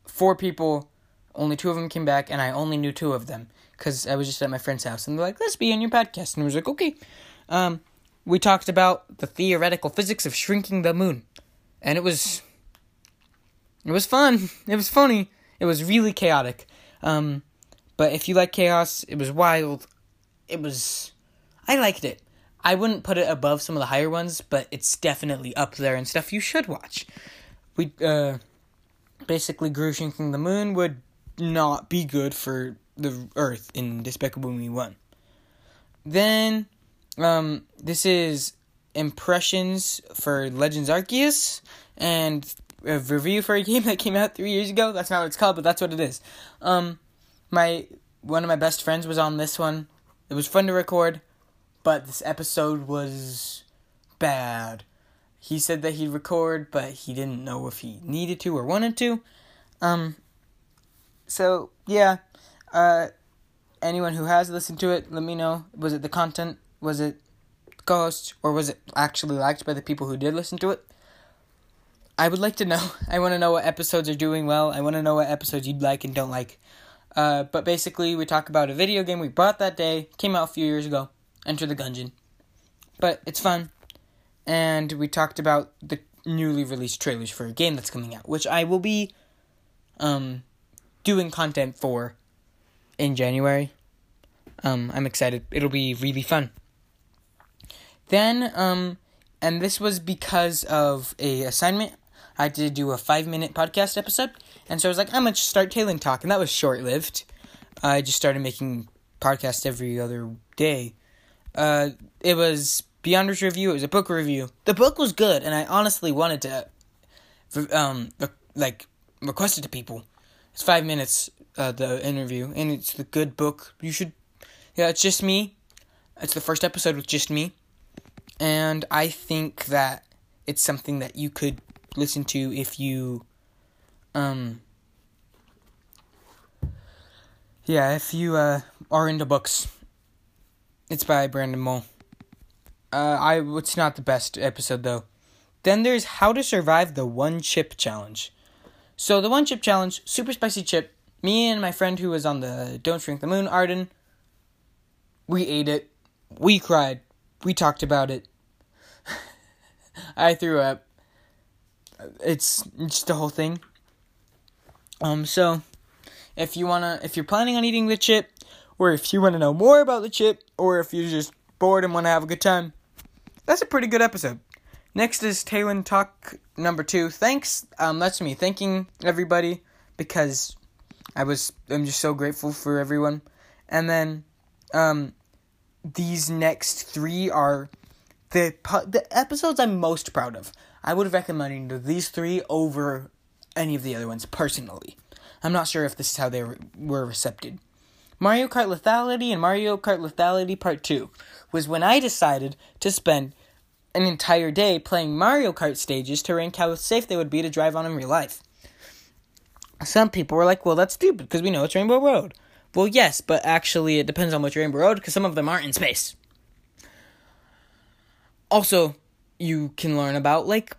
four 0.07 0.37
people, 0.37 0.91
only 1.35 1.57
two 1.57 1.71
of 1.71 1.77
them 1.77 1.89
came 1.89 2.05
back, 2.05 2.31
and 2.31 2.43
I 2.43 2.51
only 2.51 2.77
knew 2.77 2.93
two 2.93 3.15
of 3.15 3.29
them 3.29 3.49
because 3.79 4.07
I 4.07 4.17
was 4.17 4.27
just 4.27 4.43
at 4.43 4.51
my 4.51 4.59
friend's 4.59 4.85
house, 4.85 5.09
and 5.09 5.19
they're 5.19 5.25
like, 5.25 5.41
"Let's 5.41 5.57
be 5.57 5.73
on 5.73 5.81
your 5.81 5.91
podcast," 5.91 6.35
and 6.35 6.43
I 6.43 6.45
was 6.45 6.55
like, 6.55 6.69
"Okay." 6.69 6.97
Um, 7.49 7.81
we 8.25 8.39
talked 8.39 8.69
about 8.69 9.19
the 9.19 9.27
theoretical 9.27 9.91
physics 9.91 10.27
of 10.27 10.35
shrinking 10.35 10.83
the 10.83 10.95
moon. 10.95 11.23
And 11.83 11.99
it 11.99 12.03
was 12.03 12.41
it 13.85 13.93
was 13.93 14.07
fun. 14.07 14.49
It 14.67 14.77
was 14.77 14.89
funny. 14.89 15.31
It 15.61 15.67
was 15.67 15.85
really 15.85 16.12
chaotic. 16.12 16.67
Um, 17.03 17.43
but 17.97 18.12
if 18.12 18.29
you 18.29 18.35
like 18.35 18.53
chaos, 18.53 19.05
it 19.09 19.17
was 19.17 19.31
wild. 19.31 19.87
It 20.49 20.62
was 20.62 21.12
I 21.69 21.77
liked 21.77 22.05
it. 22.05 22.23
I 22.65 22.77
wouldn't 22.77 23.03
put 23.03 23.19
it 23.19 23.29
above 23.29 23.61
some 23.61 23.77
of 23.77 23.81
the 23.81 23.87
higher 23.87 24.09
ones, 24.09 24.41
but 24.41 24.69
it's 24.71 24.97
definitely 24.97 25.55
up 25.57 25.75
there 25.75 25.97
and 25.97 26.07
stuff 26.07 26.33
you 26.33 26.41
should 26.41 26.69
watch. 26.69 27.07
We 27.77 27.93
uh 28.03 28.39
basically 29.27 29.71
Gru 29.71 29.93
shrinking 29.93 30.31
the 30.31 30.39
moon 30.39 30.75
would 30.75 31.03
not 31.39 31.89
be 31.89 32.05
good 32.05 32.35
for 32.35 32.77
the 32.97 33.29
Earth 33.37 33.71
in 33.75 34.03
Despicable 34.03 34.51
Me 34.51 34.69
1. 34.69 34.97
Then, 36.05 36.67
um, 37.19 37.65
this 37.79 38.05
is 38.05 38.53
impressions 38.95 40.01
for 40.15 40.51
Legends 40.51 40.89
Arceus 40.89 41.61
and 41.97 42.53
a 42.85 42.99
review 42.99 43.43
for 43.43 43.55
a 43.55 43.63
game 43.65 43.85
that 43.85 43.99
came 43.99 44.17
out 44.17 44.35
three 44.35 44.53
years 44.53 44.71
ago. 44.71 44.93
That's 44.93 45.11
not 45.11 45.21
what 45.21 45.27
it's 45.27 45.37
called, 45.37 45.57
but 45.57 45.65
that's 45.65 45.81
what 45.81 45.93
it 45.93 46.01
is. 46.01 46.21
Um, 46.61 46.99
my 47.51 47.87
one 48.23 48.45
of 48.45 48.49
my 48.49 48.57
best 48.57 48.83
friends 48.83 49.07
was 49.07 49.19
on 49.19 49.37
this 49.37 49.59
one. 49.59 49.89
It 50.29 50.35
was 50.35 50.47
fun 50.47 50.67
to 50.69 50.73
record, 50.73 51.21
but 51.83 52.07
this 52.07 52.23
episode 52.25 52.87
was 52.87 53.65
bad. 54.19 54.85
He 55.39 55.59
said 55.59 55.83
that 55.83 55.95
he'd 55.95 56.09
record, 56.09 56.71
but 56.71 56.93
he 56.93 57.13
didn't 57.13 57.45
know 57.45 57.67
if 57.67 57.81
he 57.81 57.99
needed 58.05 58.39
to 58.41 58.57
or 58.57 58.65
wanted 58.65 58.97
to. 58.99 59.21
Um, 59.81 60.17
so 61.27 61.71
yeah, 61.87 62.19
uh, 62.73 63.09
anyone 63.83 64.15
who 64.15 64.25
has 64.25 64.49
listened 64.49 64.79
to 64.81 64.91
it, 64.91 65.13
let 65.13 65.23
me 65.23 65.35
know. 65.35 65.65
Was 65.77 65.93
it 65.93 66.03
the 66.03 66.09
content? 66.09 66.59
Was 66.81 67.01
it 67.01 67.17
ghosts? 67.87 68.35
Or 68.43 68.53
was 68.53 68.69
it 68.69 68.81
actually 68.97 69.37
liked 69.37 69.65
by 69.65 69.75
the 69.75 69.83
people 69.83 70.07
who 70.07 70.17
did 70.17 70.35
listen 70.35 70.59
to 70.59 70.71
it? 70.71 70.85
I 72.19 72.29
would 72.29 72.39
like 72.39 72.57
to 72.57 72.65
know. 72.65 72.91
I 73.09 73.19
want 73.19 73.33
to 73.33 73.39
know 73.39 73.53
what 73.53 73.65
episodes 73.65 74.09
are 74.09 74.15
doing 74.15 74.47
well. 74.47 74.71
I 74.71 74.81
want 74.81 74.95
to 74.95 75.03
know 75.03 75.17
what 75.17 75.29
episodes 75.29 75.67
you'd 75.67 75.83
like 75.83 76.05
and 76.05 76.15
don't 76.15 76.31
like. 76.31 76.59
Uh, 77.15 77.45
but 77.45 77.65
basically, 77.65 78.17
we 78.17 78.25
talk 78.25 78.49
about 78.49 78.71
a 78.71 78.75
video 78.75 79.03
game 79.03 79.21
we 79.21 79.29
bought 79.29 79.59
that 79.59 79.77
day, 79.77 80.09
came 80.17 80.35
out 80.35 80.51
a 80.51 80.53
few 80.53 80.65
years 80.65 80.87
ago, 80.87 81.11
Enter 81.45 81.67
the 81.67 81.77
Gungeon. 81.77 82.12
But 82.99 83.21
it's 83.27 83.41
fun. 83.41 83.71
And 84.47 84.93
we 84.93 85.09
talked 85.09 85.39
about 85.39 85.73
the 85.83 85.99
newly 86.25 86.65
released 86.65 87.01
trailers 87.01 87.31
for 87.31 87.47
a 87.47 87.53
game 87.53 87.75
that's 87.75 87.91
coming 87.91 88.15
out, 88.15 88.29
which 88.29 88.47
I 88.47 88.65
will 88.65 88.79
be 88.79 89.12
um, 90.01 90.43
doing 91.05 91.31
content 91.31 91.77
for 91.77 92.15
in 92.99 93.17
January. 93.17 93.73
Um, 94.65 94.91
I'm 94.95 95.07
excited. 95.07 95.45
It'll 95.51 95.69
be 95.69 95.95
really 95.95 96.23
fun. 96.23 96.51
Then, 98.12 98.52
um, 98.54 98.99
and 99.40 99.62
this 99.62 99.81
was 99.81 99.99
because 99.99 100.64
of 100.64 101.14
a 101.19 101.45
assignment. 101.45 101.95
I 102.37 102.42
had 102.42 102.54
to 102.57 102.69
do 102.69 102.90
a 102.90 102.99
five 102.99 103.26
minute 103.26 103.54
podcast 103.54 103.97
episode, 103.97 104.33
and 104.69 104.83
so 104.83 104.88
I 104.88 104.90
was 104.90 104.99
like, 104.99 105.14
I'm 105.14 105.25
gonna 105.25 105.35
start 105.35 105.71
Talon 105.71 105.99
Talk, 105.99 106.23
and 106.23 106.31
that 106.31 106.38
was 106.38 106.50
short 106.50 106.83
lived. 106.83 107.25
I 107.83 108.02
just 108.02 108.19
started 108.19 108.40
making 108.42 108.90
podcasts 109.23 109.64
every 109.64 109.99
other 109.99 110.28
day. 110.57 110.92
Uh, 111.54 111.90
it 112.21 112.37
was 112.37 112.83
Beyonders 113.02 113.40
review. 113.40 113.71
It 113.71 113.75
was 113.75 113.83
a 113.83 113.88
book 113.88 114.11
review. 114.11 114.50
The 114.66 114.75
book 114.75 114.99
was 114.99 115.14
good, 115.14 115.42
and 115.42 115.54
I 115.54 115.64
honestly 115.64 116.12
wanted 116.12 116.42
to, 116.42 116.69
um, 117.75 118.11
like 118.54 118.88
request 119.23 119.57
it 119.57 119.62
to 119.62 119.71
people. 119.71 120.04
It's 120.52 120.62
five 120.62 120.85
minutes 120.85 121.31
uh, 121.57 121.73
the 121.73 122.07
interview, 122.07 122.52
and 122.54 122.73
it's 122.73 122.92
the 122.92 123.04
good 123.04 123.38
book. 123.38 123.75
You 123.81 123.90
should, 123.90 124.12
yeah, 124.76 124.88
it's 124.88 125.00
just 125.00 125.23
me. 125.23 125.57
It's 126.21 126.35
the 126.35 126.42
first 126.42 126.62
episode 126.62 126.95
with 126.95 127.07
just 127.07 127.31
me, 127.31 127.52
and 128.40 128.84
I 128.90 129.08
think 129.08 129.66
that 129.66 130.04
it's 130.47 130.62
something 130.62 130.99
that 130.99 131.16
you 131.16 131.30
could 131.30 131.60
listen 131.97 132.25
to 132.25 132.52
if 132.54 132.80
you, 132.80 133.25
um, 134.14 134.60
yeah, 137.64 137.95
if 137.95 138.12
you 138.12 138.36
uh, 138.36 138.60
are 138.90 139.08
into 139.08 139.25
books. 139.25 139.68
It's 140.90 141.04
by 141.04 141.26
Brandon 141.26 141.60
Mull. 141.60 141.86
Uh, 142.92 143.16
I 143.18 143.40
it's 143.56 143.76
not 143.76 143.97
the 143.97 144.02
best 144.02 144.36
episode 144.36 144.82
though. 144.82 145.04
Then 145.62 145.82
there's 145.82 146.04
How 146.04 146.32
to 146.32 146.42
Survive 146.42 146.95
the 146.95 147.06
One 147.06 147.40
Chip 147.40 147.76
Challenge. 147.76 148.32
So 148.97 149.21
the 149.21 149.30
One 149.30 149.47
Chip 149.47 149.62
Challenge, 149.62 150.02
super 150.04 150.32
spicy 150.32 150.62
chip, 150.62 150.92
me 151.23 151.49
and 151.49 151.60
my 151.60 151.73
friend 151.73 151.99
who 151.99 152.10
was 152.10 152.26
on 152.26 152.40
the 152.40 152.78
Don't 152.82 153.00
Shrink 153.00 153.21
the 153.21 153.26
Moon, 153.26 153.47
Arden, 153.47 153.88
we 155.26 155.47
ate 155.47 155.68
it. 155.68 155.90
We 156.38 156.58
cried. 156.58 157.00
We 157.45 157.55
talked 157.55 157.83
about 157.83 158.11
it. 158.11 158.28
I 160.17 160.35
threw 160.35 160.61
up. 160.61 160.85
It's 162.25 162.63
just 162.87 163.07
the 163.07 163.15
whole 163.15 163.28
thing. 163.28 163.61
Um, 165.00 165.26
so 165.26 165.63
if 166.37 166.57
you 166.57 166.67
wanna, 166.67 167.00
if 167.02 167.17
you're 167.17 167.25
planning 167.25 167.57
on 167.57 167.65
eating 167.65 167.89
the 167.89 167.97
chip, 167.97 168.31
or 168.78 168.93
if 168.93 169.13
you 169.13 169.21
wanna 169.21 169.39
know 169.39 169.52
more 169.52 169.81
about 169.81 170.02
the 170.02 170.11
chip, 170.11 170.43
or 170.57 170.78
if 170.78 170.93
you're 170.95 171.11
just 171.11 171.33
bored 171.59 171.85
and 171.85 171.93
wanna 171.93 172.09
have 172.09 172.23
a 172.23 172.26
good 172.26 172.41
time, 172.41 172.73
that's 173.47 173.63
a 173.63 173.67
pretty 173.67 173.87
good 173.87 174.02
episode. 174.02 174.39
Next 174.95 175.23
is 175.23 175.43
Talon 175.43 175.85
Talk 175.85 176.35
number 176.57 176.83
two. 176.83 177.09
Thanks. 177.09 177.67
Um, 177.78 177.99
that's 177.99 178.21
me 178.21 178.35
thanking 178.35 178.87
everybody 179.02 179.63
because 179.97 180.55
I 181.17 181.25
was 181.25 181.52
I'm 181.71 181.85
just 181.87 181.99
so 181.99 182.15
grateful 182.15 182.52
for 182.52 182.78
everyone. 182.78 183.23
And 183.69 183.89
then 183.89 184.25
um 184.75 185.15
these 185.84 186.30
next 186.30 186.84
3 186.84 187.30
are 187.30 187.71
the 188.30 188.54
the 188.86 189.06
episodes 189.10 189.60
I'm 189.60 189.78
most 189.78 190.12
proud 190.12 190.36
of. 190.36 190.52
I 190.84 190.95
would 190.95 191.12
recommend 191.12 191.84
these 191.84 192.08
3 192.08 192.42
over 192.49 193.10
any 193.54 193.75
of 193.75 193.82
the 193.82 193.95
other 193.95 194.08
ones 194.08 194.26
personally. 194.26 194.97
I'm 195.42 195.52
not 195.52 195.68
sure 195.68 195.84
if 195.84 195.97
this 195.97 196.10
is 196.12 196.16
how 196.16 196.28
they 196.28 196.45
were 196.76 197.06
recepted. 197.06 197.58
Mario 198.18 198.47
Kart 198.47 198.73
Lethality 198.73 199.32
and 199.32 199.40
Mario 199.40 199.76
Kart 199.76 199.99
Lethality 199.99 200.58
Part 200.58 200.84
2 200.84 201.10
was 201.50 201.66
when 201.66 201.82
I 201.82 201.99
decided 201.99 202.56
to 202.80 202.90
spend 202.90 203.34
an 203.95 204.04
entire 204.04 204.50
day 204.50 204.78
playing 204.78 205.18
Mario 205.18 205.52
Kart 205.52 205.76
stages 205.76 206.23
to 206.23 206.34
rank 206.34 206.56
how 206.56 206.75
safe 206.76 207.06
they 207.06 207.16
would 207.16 207.30
be 207.30 207.42
to 207.42 207.50
drive 207.50 207.76
on 207.76 207.84
in 207.84 207.97
real 207.97 208.08
life. 208.08 208.40
Some 209.84 210.10
people 210.10 210.38
were 210.38 210.45
like, 210.45 210.64
well, 210.64 210.76
that's 210.76 210.95
stupid 210.95 211.28
because 211.28 211.42
we 211.42 211.50
know 211.50 211.64
it's 211.64 211.75
Rainbow 211.75 212.00
Road. 212.00 212.34
Well, 212.75 212.87
yes, 212.87 213.21
but 213.21 213.45
actually, 213.45 213.99
it 213.99 214.06
depends 214.06 214.32
on 214.32 214.43
which 214.43 214.56
Rainbow 214.56 214.78
Road 214.78 214.95
because 214.95 215.13
some 215.13 215.25
of 215.25 215.35
them 215.35 215.49
aren't 215.49 215.67
in 215.67 215.73
space. 215.73 216.17
Also, 218.50 218.97
you 219.39 219.73
can 219.76 219.97
learn 219.97 220.17
about, 220.17 220.47
like, 220.47 220.76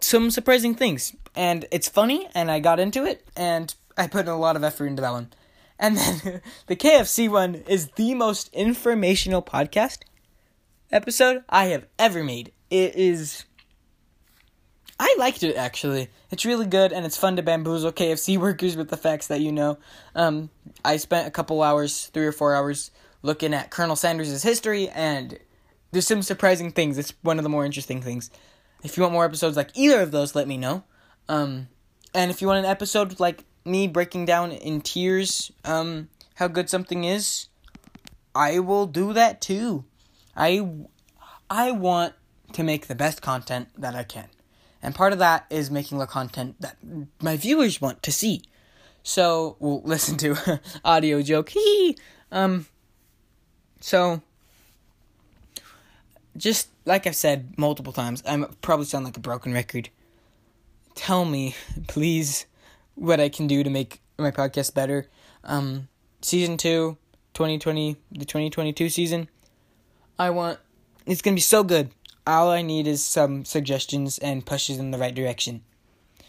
some 0.00 0.30
surprising 0.30 0.74
things. 0.74 1.14
And 1.34 1.66
it's 1.70 1.88
funny, 1.88 2.28
and 2.34 2.50
I 2.50 2.60
got 2.60 2.80
into 2.80 3.04
it, 3.04 3.26
and 3.36 3.74
I 3.96 4.06
put 4.06 4.26
in 4.26 4.32
a 4.32 4.38
lot 4.38 4.56
of 4.56 4.64
effort 4.64 4.86
into 4.86 5.02
that 5.02 5.12
one. 5.12 5.32
And 5.78 5.96
then 5.96 6.42
the 6.66 6.76
KFC 6.76 7.28
one 7.28 7.56
is 7.66 7.88
the 7.96 8.14
most 8.14 8.52
informational 8.54 9.42
podcast 9.42 9.98
episode 10.92 11.44
I 11.48 11.66
have 11.66 11.86
ever 11.98 12.22
made. 12.22 12.52
It 12.70 12.94
is 12.94 13.44
I 14.98 15.14
liked 15.18 15.42
it 15.42 15.56
actually. 15.56 16.08
It's 16.30 16.44
really 16.44 16.66
good 16.66 16.92
and 16.92 17.04
it's 17.04 17.16
fun 17.16 17.36
to 17.36 17.42
bamboozle 17.42 17.92
KFC 17.92 18.38
workers 18.38 18.76
with 18.76 18.88
the 18.88 18.96
facts 18.96 19.26
that 19.26 19.40
you 19.40 19.52
know. 19.52 19.78
Um, 20.14 20.50
I 20.84 20.96
spent 20.96 21.28
a 21.28 21.30
couple 21.30 21.62
hours, 21.62 22.06
three 22.06 22.26
or 22.26 22.32
four 22.32 22.54
hours, 22.54 22.90
looking 23.22 23.52
at 23.52 23.70
Colonel 23.70 23.96
Sanders' 23.96 24.42
history, 24.42 24.88
and 24.88 25.38
there's 25.92 26.06
some 26.06 26.22
surprising 26.22 26.70
things. 26.70 26.96
It's 26.96 27.12
one 27.22 27.38
of 27.38 27.42
the 27.42 27.48
more 27.48 27.64
interesting 27.64 28.00
things. 28.00 28.30
If 28.82 28.96
you 28.96 29.02
want 29.02 29.12
more 29.12 29.24
episodes 29.24 29.56
like 29.56 29.70
either 29.74 30.00
of 30.00 30.12
those, 30.12 30.34
let 30.34 30.48
me 30.48 30.56
know. 30.56 30.84
Um, 31.28 31.68
and 32.14 32.30
if 32.30 32.40
you 32.40 32.48
want 32.48 32.60
an 32.60 32.70
episode 32.70 33.20
like 33.20 33.44
me 33.64 33.88
breaking 33.88 34.24
down 34.24 34.52
in 34.52 34.80
tears 34.80 35.50
um, 35.64 36.08
how 36.36 36.48
good 36.48 36.70
something 36.70 37.04
is, 37.04 37.48
I 38.34 38.60
will 38.60 38.86
do 38.86 39.12
that 39.12 39.40
too. 39.40 39.84
I 40.36 40.66
I 41.50 41.72
want 41.72 42.14
to 42.52 42.62
make 42.62 42.86
the 42.86 42.94
best 42.94 43.22
content 43.22 43.68
that 43.76 43.94
I 43.94 44.04
can. 44.04 44.28
And 44.86 44.94
part 44.94 45.12
of 45.12 45.18
that 45.18 45.46
is 45.50 45.68
making 45.68 45.98
the 45.98 46.06
content 46.06 46.54
that 46.60 46.76
my 47.20 47.36
viewers 47.36 47.80
want 47.80 48.04
to 48.04 48.12
see. 48.12 48.42
So, 49.02 49.56
we'll 49.58 49.82
listen 49.84 50.16
to 50.18 50.60
audio 50.84 51.20
joke. 51.22 51.52
Um 52.30 52.66
so 53.80 54.22
just 56.36 56.68
like 56.84 57.06
I've 57.06 57.16
said 57.16 57.58
multiple 57.58 57.92
times, 57.92 58.22
I 58.26 58.44
probably 58.62 58.86
sound 58.86 59.04
like 59.04 59.16
a 59.16 59.20
broken 59.20 59.52
record. 59.52 59.90
Tell 60.94 61.24
me, 61.24 61.56
please, 61.88 62.46
what 62.94 63.18
I 63.18 63.28
can 63.28 63.48
do 63.48 63.64
to 63.64 63.70
make 63.70 64.00
my 64.18 64.30
podcast 64.30 64.72
better. 64.72 65.08
Um, 65.42 65.88
season 66.22 66.56
2, 66.56 66.96
2020, 67.34 67.96
the 68.12 68.24
2022 68.24 68.88
season. 68.88 69.28
I 70.16 70.30
want 70.30 70.60
it's 71.06 71.22
gonna 71.22 71.34
be 71.34 71.40
so 71.40 71.64
good. 71.64 71.90
All 72.26 72.50
I 72.50 72.62
need 72.62 72.86
is 72.86 73.04
some 73.04 73.44
suggestions 73.44 74.18
and 74.18 74.44
pushes 74.44 74.78
in 74.78 74.90
the 74.90 74.98
right 74.98 75.14
direction. 75.14 75.62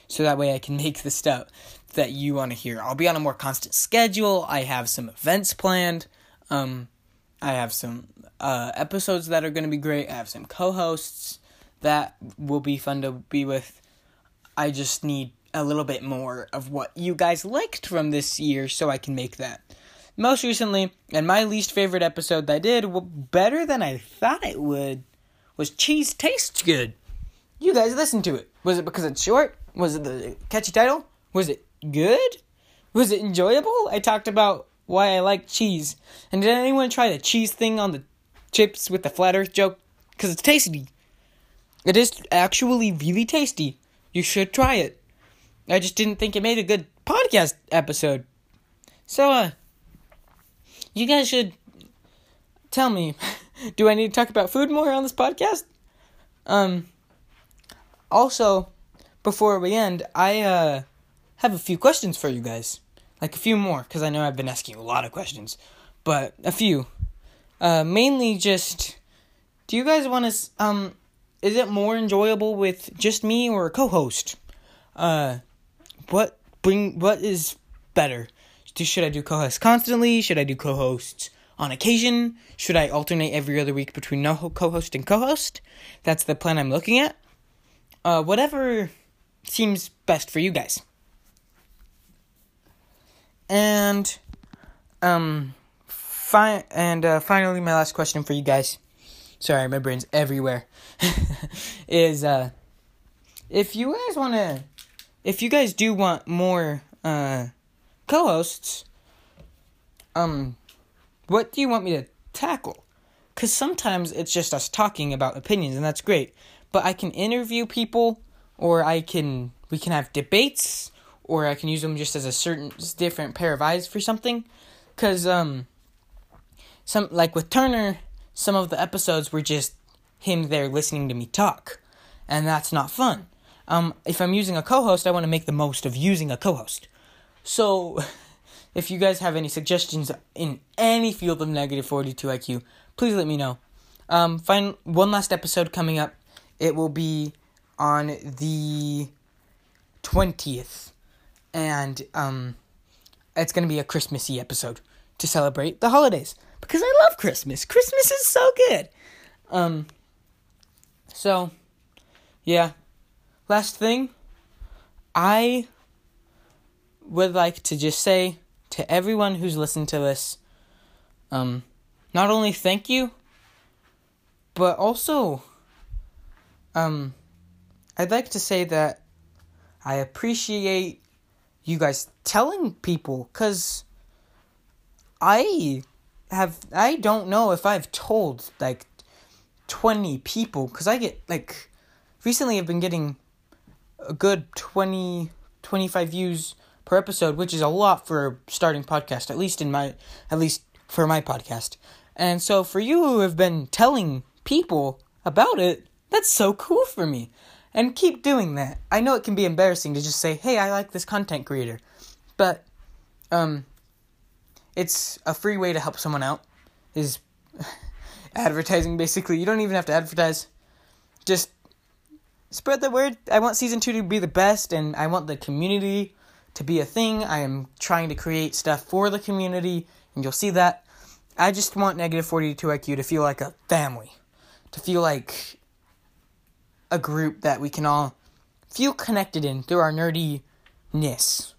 So 0.08 0.24
that 0.24 0.38
way 0.38 0.54
I 0.54 0.60
can 0.60 0.78
make 0.84 1.04
the 1.04 1.12
stuff 1.12 1.48
that 1.94 2.12
you 2.12 2.36
want 2.36 2.52
to 2.52 2.58
hear. 2.58 2.82
I'll 2.82 2.96
be 2.96 3.08
on 3.08 3.16
a 3.16 3.20
more 3.20 3.34
constant 3.34 3.74
schedule. 3.74 4.46
I 4.48 4.64
have 4.64 4.90
some 4.90 5.10
events 5.10 5.54
planned. 5.54 6.08
Um, 6.50 6.88
I 7.42 7.54
have 7.54 7.74
some 7.74 8.08
uh, 8.40 8.72
episodes 8.76 9.28
that 9.28 9.44
are 9.44 9.50
going 9.50 9.64
to 9.64 9.70
be 9.70 9.78
great. 9.78 10.10
I 10.10 10.14
have 10.14 10.30
some 10.30 10.46
co 10.46 10.72
hosts 10.72 11.40
that 11.82 12.16
will 12.38 12.60
be 12.60 12.78
fun 12.78 13.02
to 13.02 13.12
be 13.12 13.46
with. 13.46 13.82
I 14.56 14.72
just 14.72 15.04
need 15.04 15.32
a 15.54 15.64
little 15.64 15.84
bit 15.84 16.04
more 16.04 16.48
of 16.54 16.70
what 16.70 16.92
you 16.96 17.16
guys 17.16 17.46
liked 17.46 17.88
from 17.88 18.12
this 18.12 18.40
year 18.40 18.68
so 18.68 18.90
I 18.90 18.98
can 18.98 19.16
make 19.16 19.38
that. 19.38 19.62
Most 20.16 20.44
recently, 20.44 20.94
and 21.12 21.28
my 21.28 21.44
least 21.44 21.72
favorite 21.72 22.02
episode 22.02 22.48
that 22.48 22.56
I 22.56 22.60
did, 22.60 22.86
well, 22.86 23.02
better 23.02 23.66
than 23.66 23.84
I 23.84 23.98
thought 23.98 24.44
it 24.44 24.60
would, 24.60 25.04
was 25.58 25.72
Cheese 25.72 26.14
Tastes 26.14 26.62
Good. 26.62 26.94
You 27.60 27.74
guys 27.74 27.96
listened 27.96 28.24
to 28.26 28.36
it. 28.36 28.50
Was 28.64 28.78
it 28.78 28.86
because 28.86 29.04
it's 29.04 29.22
short? 29.22 29.58
Was 29.76 29.96
it 29.96 30.04
the 30.04 30.36
catchy 30.50 30.72
title? 30.72 31.06
Was 31.34 31.50
it 31.50 31.66
good? 31.92 32.38
Was 32.94 33.12
it 33.12 33.20
enjoyable? 33.20 33.90
I 33.92 34.00
talked 34.00 34.28
about 34.28 34.68
why 34.86 35.10
I 35.10 35.20
like 35.20 35.48
cheese. 35.48 35.96
And 36.32 36.42
did 36.42 36.52
anyone 36.52 36.90
try 36.90 37.10
the 37.10 37.18
cheese 37.18 37.52
thing 37.52 37.80
on 37.80 37.92
the 37.92 38.04
chips 38.52 38.90
with 38.90 39.04
the 39.04 39.10
flat 39.10 39.36
earth 39.36 39.54
joke? 39.54 39.80
Because 40.12 40.32
it's 40.32 40.42
tasty. 40.42 40.88
It 41.86 41.98
is 41.98 42.22
actually 42.32 42.92
really 42.92 43.26
tasty. 43.26 43.78
You 44.14 44.24
should 44.24 44.54
try 44.54 44.76
it. 44.76 45.02
I 45.70 45.80
just 45.80 45.96
didn't 45.96 46.18
think 46.18 46.36
it 46.36 46.44
made 46.44 46.58
a 46.58 46.64
good 46.64 46.86
podcast 47.06 47.56
episode. 47.72 48.26
So, 49.06 49.32
uh, 49.32 49.52
you 50.94 51.06
guys 51.06 51.30
should 51.30 51.54
tell 52.72 52.90
me 52.90 53.16
do 53.76 53.90
I 53.90 53.94
need 53.94 54.14
to 54.14 54.14
talk 54.14 54.30
about 54.30 54.50
food 54.50 54.70
more 54.70 54.92
on 54.92 55.04
this 55.04 55.14
podcast? 55.14 55.64
Um, 56.46 56.88
also, 58.12 58.70
before 59.24 59.60
we 59.60 59.74
end, 59.74 60.04
I, 60.16 60.42
uh, 60.42 60.82
have 61.38 61.54
a 61.54 61.60
few 61.60 61.78
questions 61.78 62.18
for 62.18 62.30
you 62.30 62.42
guys. 62.42 62.80
Like 63.22 63.36
a 63.36 63.40
few 63.40 63.58
more, 63.58 63.84
because 63.84 64.04
I 64.04 64.10
know 64.10 64.24
I've 64.24 64.36
been 64.36 64.50
asking 64.50 64.76
a 64.76 64.82
lot 64.82 65.06
of 65.06 65.12
questions, 65.12 65.58
but 66.04 66.36
a 66.44 66.52
few. 66.52 66.86
Uh, 67.60 67.84
mainly 67.84 68.38
just, 68.38 68.98
do 69.66 69.76
you 69.76 69.84
guys 69.84 70.08
want 70.08 70.32
to, 70.32 70.50
um, 70.60 70.94
is 71.42 71.56
it 71.56 71.68
more 71.68 71.98
enjoyable 71.98 72.56
with 72.56 72.92
just 72.96 73.24
me 73.24 73.50
or 73.50 73.66
a 73.66 73.72
co-host? 73.72 74.36
Uh, 74.96 75.40
what 76.10 76.38
bring, 76.62 77.00
what 77.00 77.22
is 77.22 77.56
better? 77.96 78.28
Should 78.78 79.04
I 79.04 79.10
do 79.10 79.24
co-hosts 79.24 79.58
constantly? 79.58 80.22
Should 80.22 80.38
I 80.38 80.44
do 80.44 80.56
co-hosts 80.56 81.32
on 81.60 81.72
occasion? 81.72 82.36
Should 82.56 82.76
I 82.76 82.90
alternate 82.90 83.32
every 83.32 83.60
other 83.60 83.74
week 83.74 83.94
between 83.94 84.22
no 84.22 84.52
co-host 84.54 84.96
and 84.96 85.06
co-host? 85.06 85.62
That's 86.04 86.24
the 86.24 86.36
plan 86.36 86.58
I'm 86.58 86.70
looking 86.70 87.00
at. 87.00 87.16
Uh, 88.06 88.24
whatever 88.24 88.90
seems 89.44 89.90
best 90.06 90.30
for 90.30 90.40
you 90.40 90.52
guys. 90.52 90.82
And 93.50 94.18
um 95.02 95.54
fi- 95.88 96.66
and 96.72 97.06
uh, 97.06 97.20
finally 97.20 97.62
my 97.62 97.74
last 97.74 97.94
question 97.94 98.24
for 98.24 98.34
you 98.34 98.42
guys. 98.42 98.78
Sorry, 99.40 99.68
my 99.68 99.80
brain's 99.80 100.06
everywhere. 100.12 100.66
is 101.88 102.24
uh 102.24 102.50
if 103.50 103.76
you 103.76 103.94
guys 103.94 104.18
want 104.18 104.34
to 104.34 104.64
if 105.24 105.42
you 105.42 105.50
guys 105.50 105.74
do 105.74 105.94
want 105.94 106.28
more 106.28 106.82
uh 107.04 107.48
co-hosts 108.08 108.84
um 110.16 110.58
what 111.28 111.52
do 111.52 111.62
you 111.62 111.70
want 111.70 111.84
me 111.84 111.92
to 111.92 112.06
tackle? 112.34 112.84
Cuz 113.36 113.54
sometimes 113.54 114.12
it's 114.12 114.34
just 114.34 114.54
us 114.54 114.68
talking 114.68 115.14
about 115.14 115.38
opinions 115.38 115.76
and 115.76 115.86
that's 115.86 116.02
great. 116.02 116.34
But 116.72 116.86
I 116.86 116.94
can 116.94 117.12
interview 117.12 117.66
people 117.66 118.20
or 118.58 118.84
I 118.84 119.02
can 119.02 119.52
we 119.70 119.78
can 119.78 119.92
have 119.92 120.12
debates 120.14 120.92
or 121.24 121.46
I 121.46 121.56
can 121.56 121.70
use 121.70 121.82
them 121.82 121.98
just 121.98 122.16
as 122.16 122.26
a 122.26 122.32
certain 122.32 122.72
different 122.98 123.36
pair 123.36 123.54
of 123.54 123.62
eyes 123.62 123.86
for 123.86 124.00
something. 124.00 124.46
Cause 124.96 125.28
um, 125.28 125.68
some 126.86 127.10
like 127.12 127.36
with 127.36 127.50
Turner, 127.50 128.00
some 128.34 128.56
of 128.56 128.70
the 128.70 128.82
episodes 128.82 129.32
were 129.32 129.42
just 129.42 129.74
him 130.18 130.48
there 130.50 130.68
listening 130.68 131.10
to 131.10 131.14
me 131.14 131.26
talk, 131.26 131.80
and 132.28 132.48
that's 132.48 132.72
not 132.72 132.90
fun. 132.90 133.28
Um, 133.68 133.94
if 134.06 134.22
I'm 134.22 134.34
using 134.34 134.56
a 134.56 134.64
co-host, 134.64 135.06
I 135.06 135.12
want 135.12 135.24
to 135.24 135.30
make 135.30 135.46
the 135.46 135.52
most 135.52 135.86
of 135.86 135.96
using 135.96 136.32
a 136.32 136.38
co-host. 136.38 136.88
So, 137.44 138.00
if 138.78 138.92
you 138.92 139.00
guys 139.00 139.20
have 139.20 139.36
any 139.36 139.50
suggestions 139.50 140.12
in 140.36 140.60
any 140.78 141.12
field 141.12 141.42
of 141.42 141.50
negative 141.50 141.84
42 141.88 142.28
IQ, 142.28 142.62
please 142.96 143.16
let 143.16 143.26
me 143.26 143.36
know. 143.36 143.58
Um, 144.08 144.38
find 144.38 144.76
one 144.84 145.10
last 145.10 145.34
episode 145.34 145.74
coming 145.74 145.98
up. 145.98 146.14
It 146.60 146.76
will 146.76 146.88
be 146.88 147.34
on 147.80 148.08
the 148.08 149.10
20th 150.04 150.92
and 151.56 152.04
um, 152.14 152.56
it's 153.36 153.52
gonna 153.52 153.66
be 153.66 153.80
a 153.80 153.84
Christmassy 153.84 154.40
episode 154.40 154.80
to 155.18 155.28
celebrate 155.28 155.82
the 155.82 155.90
holidays 155.90 156.36
because 156.62 156.82
I 156.84 156.94
love 157.04 157.18
Christmas. 157.18 157.66
Christmas 157.66 158.12
is 158.12 158.28
so 158.28 158.52
good. 158.70 158.90
Um, 159.50 159.88
so 161.12 161.50
yeah. 162.44 162.72
Last 163.50 163.78
thing, 163.78 164.10
I 165.16 165.68
would 167.02 167.34
like 167.34 167.64
to 167.64 167.76
just 167.76 168.02
say 168.02 168.38
to 168.78 168.92
everyone 168.92 169.34
who's 169.34 169.58
listened 169.58 169.90
to 169.90 169.98
this, 169.98 170.38
um, 171.32 171.64
not 172.14 172.30
only 172.30 172.52
thank 172.52 172.88
you, 172.88 173.10
but 174.54 174.78
also, 174.78 175.42
um, 176.76 177.16
I'd 177.98 178.12
like 178.12 178.30
to 178.30 178.40
say 178.40 178.66
that 178.66 179.02
I 179.84 179.96
appreciate 179.96 181.02
you 181.64 181.80
guys 181.80 182.08
telling 182.24 182.76
people 182.76 183.32
cuz 183.34 183.84
I 185.20 185.82
have 186.30 186.60
I 186.72 186.98
don't 186.98 187.30
know 187.30 187.50
if 187.54 187.66
I've 187.66 187.92
told 187.92 188.52
like 188.60 188.86
20 189.68 190.20
people 190.20 190.68
cuz 190.68 190.86
I 190.86 191.00
get 191.00 191.20
like 191.28 191.72
recently 192.24 192.60
I've 192.60 192.68
been 192.68 192.80
getting 192.80 193.16
a 193.98 194.14
good 194.14 194.46
20 194.56 195.32
25 195.64 196.10
views 196.10 196.56
per 196.88 196.98
episode, 196.98 197.36
which 197.36 197.54
is 197.54 197.62
a 197.62 197.68
lot 197.68 198.08
for 198.08 198.28
a 198.28 198.52
starting 198.52 198.84
podcast, 198.84 199.30
at 199.30 199.38
least 199.38 199.62
in 199.62 199.70
my 199.70 199.94
at 200.32 200.40
least 200.40 200.64
for 200.88 201.06
my 201.06 201.22
podcast. 201.22 201.78
And 202.16 202.42
so 202.42 202.64
for 202.64 202.80
you 202.80 203.04
who 203.04 203.20
have 203.20 203.38
been 203.38 203.68
telling 203.68 204.24
people 204.44 205.00
about 205.24 205.60
it, 205.60 205.86
that's 206.10 206.30
so 206.30 206.54
cool 206.54 206.86
for 206.86 207.06
me 207.06 207.30
and 207.74 207.96
keep 207.96 208.24
doing 208.24 208.56
that. 208.56 208.80
I 208.92 209.02
know 209.02 209.16
it 209.16 209.24
can 209.24 209.36
be 209.36 209.46
embarrassing 209.46 209.94
to 209.94 210.02
just 210.02 210.20
say, 210.20 210.34
"Hey, 210.34 210.58
I 210.58 210.72
like 210.72 210.92
this 210.92 211.06
content 211.06 211.46
creator," 211.46 211.80
but 212.38 212.66
um, 213.32 213.66
it's 214.76 215.20
a 215.26 215.34
free 215.34 215.58
way 215.58 215.74
to 215.74 215.80
help 215.80 216.00
someone 216.00 216.24
out. 216.24 216.44
Is 216.96 217.20
advertising 218.36 218.98
basically? 218.98 219.38
You 219.38 219.46
don't 219.46 219.62
even 219.62 219.76
have 219.76 219.86
to 219.88 219.94
advertise. 219.94 220.48
Just 221.26 221.52
spread 222.50 222.82
the 222.82 222.90
word. 222.90 223.18
I 223.32 223.40
want 223.40 223.58
season 223.58 223.80
two 223.80 223.94
to 223.94 224.04
be 224.04 224.20
the 224.20 224.28
best, 224.28 224.74
and 224.74 224.96
I 224.96 225.08
want 225.08 225.28
the 225.28 225.38
community 225.38 226.16
to 226.58 226.64
be 226.64 226.80
a 226.80 226.86
thing. 226.86 227.24
I 227.24 227.40
am 227.40 227.68
trying 227.80 228.10
to 228.10 228.16
create 228.16 228.56
stuff 228.56 228.82
for 228.82 229.12
the 229.12 229.20
community, 229.20 229.86
and 230.16 230.24
you'll 230.24 230.32
see 230.32 230.50
that. 230.50 230.84
I 231.38 231.52
just 231.52 231.76
want 231.76 231.98
negative 231.98 232.26
42 232.26 232.66
IQ 232.66 232.96
to 232.96 233.04
feel 233.04 233.22
like 233.22 233.42
a 233.42 233.54
family, 233.70 234.12
to 234.72 234.80
feel 234.80 235.02
like 235.02 235.60
a 236.90 236.98
group 236.98 237.42
that 237.42 237.62
we 237.62 237.70
can 237.70 237.86
all 237.86 238.16
feel 238.70 238.92
connected 238.92 239.46
in 239.46 239.62
through 239.62 239.78
our 239.78 239.94
nerdiness. 239.94 241.54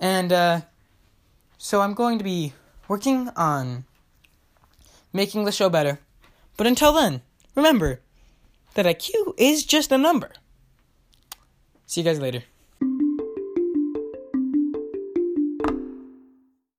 And 0.00 0.32
uh, 0.32 0.62
so 1.58 1.82
I'm 1.82 1.92
going 1.92 2.16
to 2.16 2.24
be 2.24 2.54
working 2.88 3.28
on 3.36 3.84
making 5.12 5.44
the 5.44 5.52
show 5.52 5.68
better. 5.68 6.00
But 6.56 6.66
until 6.66 6.94
then, 6.94 7.20
remember 7.54 8.00
that 8.74 8.86
IQ 8.86 9.34
is 9.36 9.66
just 9.66 9.92
a 9.92 9.98
number. 9.98 10.32
See 11.84 12.00
you 12.00 12.06
guys 12.06 12.18
later. 12.18 12.44